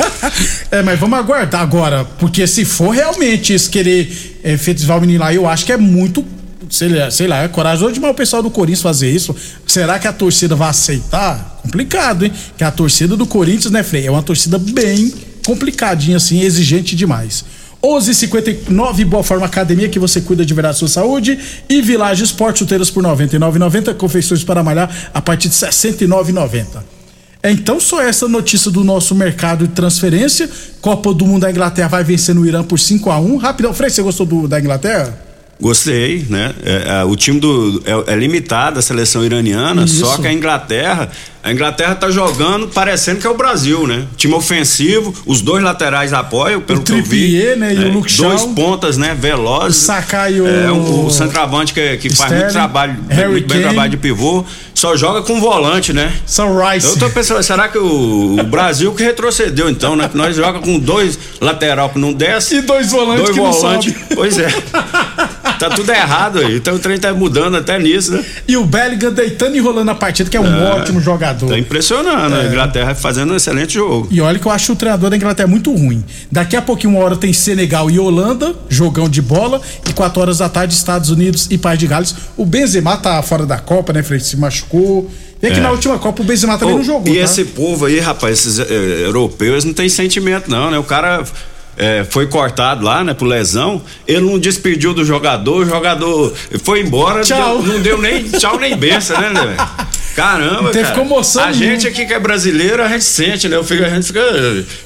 é, 0.70 0.82
mas 0.82 1.00
vamos 1.00 1.18
aguardar 1.18 1.62
agora, 1.62 2.04
porque 2.18 2.46
se 2.46 2.66
for 2.66 2.90
realmente 2.90 3.54
isso 3.54 3.70
querer 3.70 4.38
é, 4.44 4.52
efetivar 4.52 4.98
o 4.98 5.00
menino 5.00 5.20
lá, 5.20 5.32
eu 5.32 5.48
acho 5.48 5.64
que 5.64 5.72
é 5.72 5.78
muito 5.78 6.22
sei 6.68 6.88
lá, 6.90 7.10
sei 7.10 7.26
lá, 7.26 7.42
é 7.42 7.48
corajoso 7.48 7.94
demais 7.94 8.12
o 8.12 8.16
pessoal 8.16 8.42
do 8.42 8.50
Corinthians 8.50 8.82
fazer 8.82 9.10
isso. 9.10 9.34
Será 9.66 9.98
que 9.98 10.06
a 10.06 10.12
torcida 10.12 10.54
vai 10.54 10.68
aceitar? 10.68 11.60
Complicado, 11.62 12.26
hein? 12.26 12.32
Que 12.58 12.62
a 12.62 12.70
torcida 12.70 13.16
do 13.16 13.26
Corinthians, 13.26 13.72
né, 13.72 13.82
Frei? 13.82 14.06
É 14.06 14.10
uma 14.10 14.22
torcida 14.22 14.58
bem 14.58 15.12
complicadinha, 15.46 16.18
assim, 16.18 16.42
exigente 16.42 16.94
demais. 16.94 17.42
11:59 17.82 19.04
Boa 19.04 19.22
Forma 19.22 19.46
Academia 19.46 19.88
que 19.88 19.98
você 19.98 20.20
cuida 20.20 20.44
de 20.44 20.52
verdade 20.52 20.74
da 20.74 20.78
sua 20.78 20.88
saúde 20.88 21.38
e 21.68 21.80
Village 21.80 22.24
Esporte 22.24 22.58
chuteiras 22.58 22.90
por 22.90 23.02
99,90 23.02 23.94
confeições 23.94 24.44
para 24.44 24.62
malhar 24.62 24.90
a 25.14 25.22
partir 25.22 25.48
de 25.48 25.54
69,90. 25.54 26.82
Então 27.42 27.80
só 27.80 28.02
essa 28.02 28.28
notícia 28.28 28.70
do 28.70 28.84
nosso 28.84 29.14
mercado 29.14 29.66
de 29.66 29.72
transferência. 29.72 30.48
Copa 30.82 31.14
do 31.14 31.26
Mundo 31.26 31.42
da 31.42 31.50
Inglaterra 31.50 31.88
vai 31.88 32.04
vencer 32.04 32.34
no 32.34 32.46
Irã 32.46 32.62
por 32.62 32.78
5 32.78 33.10
a 33.10 33.18
1. 33.18 33.36
Rapidão, 33.38 33.72
Frei, 33.72 33.88
você 33.88 34.02
gostou 34.02 34.26
do, 34.26 34.46
da 34.46 34.60
Inglaterra? 34.60 35.29
Gostei, 35.60 36.24
né? 36.30 36.54
É, 36.64 37.00
é, 37.00 37.04
o 37.04 37.14
time 37.14 37.38
do 37.38 37.82
é, 37.84 38.12
é, 38.12 38.16
limitado, 38.16 38.78
a 38.78 38.82
seleção 38.82 39.22
iraniana, 39.22 39.84
Isso. 39.84 40.06
só 40.06 40.16
que 40.16 40.26
a 40.26 40.32
Inglaterra, 40.32 41.10
a 41.42 41.52
Inglaterra 41.52 41.94
tá 41.94 42.10
jogando 42.10 42.68
parecendo 42.68 43.20
que 43.20 43.26
é 43.26 43.30
o 43.30 43.36
Brasil, 43.36 43.86
né? 43.86 44.06
Time 44.16 44.32
ofensivo, 44.32 45.14
os 45.26 45.42
dois 45.42 45.62
laterais 45.62 46.14
apoiam, 46.14 46.62
pelo 46.62 46.80
o 46.80 46.82
que 46.82 46.92
eu 46.92 47.02
vi. 47.02 47.56
né? 47.56 47.74
E 47.74 47.78
o 47.78 47.82
é, 47.82 47.90
Luke 47.90 48.16
Dois 48.16 48.40
Shaw, 48.40 48.54
pontas, 48.54 48.96
né? 48.96 49.14
Velozes. 49.14 49.82
O 49.82 49.84
Sakai 49.84 50.34
e 50.34 50.40
o... 50.40 50.46
É, 50.46 50.72
o, 50.72 51.06
o 51.06 51.10
centroavante 51.10 51.74
que, 51.74 51.98
que 51.98 52.08
faz 52.08 52.32
muito 52.32 52.52
trabalho, 52.52 52.96
Harry 53.10 53.32
muito 53.32 53.48
bem 53.48 53.60
trabalho 53.60 53.90
de 53.90 53.96
pivô, 53.98 54.42
só 54.74 54.96
joga 54.96 55.20
com 55.20 55.38
volante, 55.38 55.92
né? 55.92 56.10
São 56.24 56.56
Rice. 56.58 56.86
Eu 56.86 56.98
tô 56.98 57.10
pensando, 57.10 57.42
será 57.42 57.68
que 57.68 57.76
o, 57.76 58.40
o 58.40 58.44
Brasil 58.44 58.94
que 58.94 59.02
retrocedeu 59.02 59.68
então, 59.68 59.94
né? 59.94 60.08
Que 60.08 60.16
nós 60.16 60.34
joga 60.34 60.58
com 60.58 60.78
dois 60.78 61.18
lateral 61.38 61.90
que 61.90 61.98
não 61.98 62.14
desce. 62.14 62.56
E 62.56 62.62
dois 62.62 62.90
volantes 62.90 63.24
dois 63.24 63.36
que 63.36 63.40
volantes, 63.40 63.94
não 63.94 64.16
Pois 64.16 64.38
é. 64.38 64.48
tá 65.68 65.70
tudo 65.76 65.90
errado 65.92 66.38
aí. 66.40 66.56
Então 66.56 66.74
o 66.74 66.78
trem 66.78 66.98
tá 66.98 67.12
mudando 67.12 67.56
até 67.56 67.78
nisso, 67.78 68.12
né? 68.12 68.24
E 68.48 68.56
o 68.56 68.64
Bellingham 68.64 69.12
deitando 69.12 69.56
e 69.56 69.60
rolando 69.60 69.90
a 69.90 69.94
partida, 69.94 70.28
que 70.30 70.36
é 70.36 70.40
um 70.40 70.46
É. 70.46 70.72
ótimo 70.72 71.00
jogador. 71.00 71.48
Tá 71.48 71.58
impressionando. 71.58 72.34
A 72.34 72.42
É. 72.44 72.46
Inglaterra 72.48 72.94
fazendo 72.94 73.32
um 73.32 73.36
excelente 73.36 73.74
jogo. 73.74 74.08
E 74.10 74.20
olha 74.20 74.38
que 74.38 74.46
eu 74.46 74.50
acho 74.52 74.72
o 74.72 74.76
treinador 74.76 75.10
da 75.10 75.16
Inglaterra 75.16 75.48
muito 75.48 75.72
ruim. 75.72 76.04
Daqui 76.30 76.56
a 76.56 76.62
pouquinho, 76.62 76.94
uma 76.94 77.04
hora 77.04 77.16
tem 77.16 77.32
Senegal 77.32 77.90
e 77.90 77.98
Holanda, 77.98 78.54
jogão 78.68 79.08
de 79.08 79.22
bola. 79.22 79.60
E 79.88 79.92
quatro 79.92 80.20
horas 80.20 80.38
da 80.38 80.48
tarde, 80.48 80.74
Estados 80.74 81.10
Unidos 81.10 81.46
e 81.50 81.58
País 81.58 81.78
de 81.78 81.86
Gales. 81.86 82.14
O 82.36 82.44
Benzema 82.46 82.96
tá 82.96 83.20
fora 83.22 83.44
da 83.46 83.58
Copa, 83.58 83.92
né, 83.92 84.02
Fred? 84.02 84.24
Se 84.24 84.36
machucou. 84.36 85.10
E 85.42 85.46
aqui 85.46 85.58
É. 85.58 85.62
na 85.62 85.70
última 85.70 85.98
Copa 85.98 86.20
o 86.22 86.24
Benzema 86.24 86.58
também 86.58 86.74
Ô, 86.74 86.78
não 86.78 86.84
jogou. 86.84 87.08
E 87.12 87.16
tá? 87.18 87.24
esse 87.24 87.44
povo 87.46 87.86
aí, 87.86 87.98
rapaz, 87.98 88.38
esses 88.40 88.58
eh, 88.58 89.04
europeus 89.06 89.64
não 89.64 89.72
tem 89.72 89.88
sentimento, 89.88 90.50
não, 90.50 90.70
né? 90.70 90.78
O 90.78 90.84
cara. 90.84 91.22
Eh, 91.80 92.04
foi 92.10 92.26
cortado 92.26 92.84
lá, 92.84 93.02
né, 93.02 93.14
por 93.14 93.24
lesão. 93.26 93.82
Ele 94.06 94.20
não 94.20 94.38
despediu 94.38 94.92
do 94.92 95.04
jogador, 95.04 95.64
o 95.64 95.68
jogador 95.68 96.32
foi 96.62 96.80
embora, 96.80 97.22
Tchau. 97.22 97.62
deu- 97.62 97.72
não 97.74 97.80
deu 97.80 97.98
nem 97.98 98.24
tchau 98.28 98.58
nem 98.58 98.76
benção, 98.76 99.18
né, 99.20 99.30
né? 99.30 99.56
Caramba, 100.14 100.70
teve 100.70 100.84
cara. 100.88 100.98
comoção 100.98 101.44
A 101.44 101.46
nenhuma. 101.50 101.66
gente 101.66 101.86
aqui 101.88 102.04
que 102.04 102.12
é 102.12 102.18
brasileiro, 102.18 102.82
a 102.82 102.88
gente 102.88 103.04
sente, 103.04 103.48
né? 103.48 103.56
Eu 103.56 103.64
fico- 103.64 103.84
a 103.84 103.88
gente 103.88 104.06
fica 104.08 104.20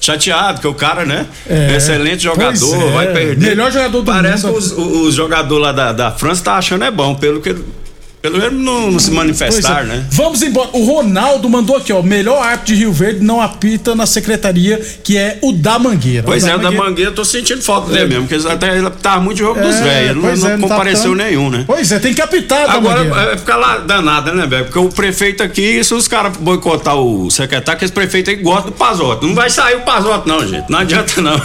chateado, 0.00 0.54
porque 0.54 0.68
o 0.68 0.74
cara, 0.74 1.04
né? 1.04 1.26
É. 1.48 1.74
Excelente 1.76 2.22
jogador, 2.22 2.82
é. 2.88 2.90
vai 2.92 3.06
perder. 3.12 3.48
Melhor 3.48 3.72
jogador 3.72 3.98
do 4.00 4.04
Parece 4.04 4.44
mundo. 4.46 4.52
que 4.52 4.58
os, 4.58 4.72
os 4.72 5.14
jogadores 5.14 5.62
lá 5.64 5.72
da, 5.72 5.92
da 5.92 6.10
França 6.12 6.44
tá 6.44 6.54
achando 6.56 6.84
é 6.84 6.90
bom, 6.90 7.14
pelo 7.14 7.40
que. 7.40 7.54
Pelo 8.24 8.38
menos 8.38 8.58
não, 8.58 8.90
não 8.92 8.98
se 8.98 9.10
manifestar, 9.10 9.74
Pois 9.84 9.84
é. 9.84 9.96
né? 9.96 10.04
Vamos 10.12 10.40
embora. 10.40 10.70
O 10.72 10.82
Ronaldo 10.82 11.46
mandou 11.46 11.76
aqui, 11.76 11.92
ó. 11.92 12.00
Melhor 12.00 12.42
árbitro 12.42 12.64
de 12.74 12.76
Rio 12.76 12.90
Verde 12.90 13.22
não 13.22 13.38
apita 13.38 13.94
na 13.94 14.06
secretaria, 14.06 14.80
que 15.04 15.18
é 15.18 15.36
o 15.42 15.52
da 15.52 15.78
Mangueira. 15.78 16.22
Pois 16.22 16.42
o 16.42 16.48
é, 16.48 16.56
o 16.56 16.58
da 16.58 16.70
Mangueira 16.70 17.10
eu 17.10 17.14
tô 17.14 17.22
sentindo 17.22 17.60
falta 17.60 17.92
dele 17.92 18.06
mesmo, 18.06 18.26
porque 18.26 18.48
até 18.48 18.78
ele 18.78 18.88
tava 18.88 19.20
muito 19.20 19.36
jogo 19.36 19.60
dos 19.60 19.76
É, 19.76 19.82
velhos, 19.82 20.10
ele 20.12 20.20
pois 20.22 20.40
não, 20.42 20.48
é, 20.48 20.56
não 20.56 20.66
tá 20.68 20.74
compareceu 20.74 21.02
tão- 21.04 21.14
nenhum, 21.14 21.50
né? 21.50 21.64
Pois 21.66 21.92
é, 21.92 21.98
tem 21.98 22.14
que 22.14 22.22
apitar 22.22 22.70
Agora 22.70 23.04
Mangueira. 23.04 23.32
é, 23.32 23.36
fica 23.36 23.56
lá 23.56 23.76
danada, 23.76 24.32
né, 24.32 24.46
velho? 24.46 24.64
Porque 24.64 24.78
o 24.78 24.88
prefeito 24.88 25.42
aqui, 25.42 25.84
se 25.84 25.92
os 25.92 26.08
caras 26.08 26.34
boicotar 26.38 26.96
o 26.96 27.30
secretário, 27.30 27.78
que 27.78 27.84
esse 27.84 27.92
prefeito 27.92 28.30
aí 28.30 28.36
gosta 28.36 28.70
do 28.70 28.72
Pazote. 28.72 29.26
Não 29.26 29.34
vai 29.34 29.50
sair 29.50 29.76
o 29.76 29.80
Pazote, 29.82 30.26
não, 30.26 30.48
gente. 30.48 30.70
Não 30.70 30.78
adianta, 30.78 31.20
não. 31.20 31.38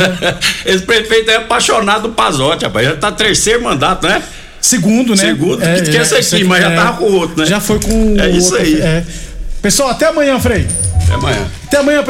esse 0.64 0.82
prefeito 0.82 1.30
é 1.30 1.36
apaixonado 1.36 2.04
do 2.04 2.08
Pazote, 2.14 2.64
rapaz. 2.64 2.86
Já 2.88 2.96
tá 2.96 3.12
terceiro 3.12 3.62
mandato, 3.62 4.06
né? 4.06 4.22
Segundo, 4.62 5.10
né? 5.10 5.16
Segundo, 5.16 5.60
que 5.60 5.90
esquece 5.90 6.14
aqui, 6.36 6.44
mas 6.44 6.62
já 6.62 6.70
tava 6.74 6.96
com 6.98 7.04
o 7.04 7.12
outro, 7.14 7.40
né? 7.40 7.46
Já 7.46 7.60
foi 7.60 7.80
com 7.80 8.14
o 8.14 8.20
É 8.20 8.30
isso 8.30 8.54
outro, 8.54 8.60
aí. 8.66 8.80
é. 8.80 9.04
Pessoal, 9.60 9.90
até 9.90 10.06
amanhã, 10.06 10.38
Frei. 10.38 10.66
Até 11.04 11.14
amanhã. 11.14 11.46
Até 11.66 11.76
amanhã, 11.78 11.98
pessoal. 11.98 12.06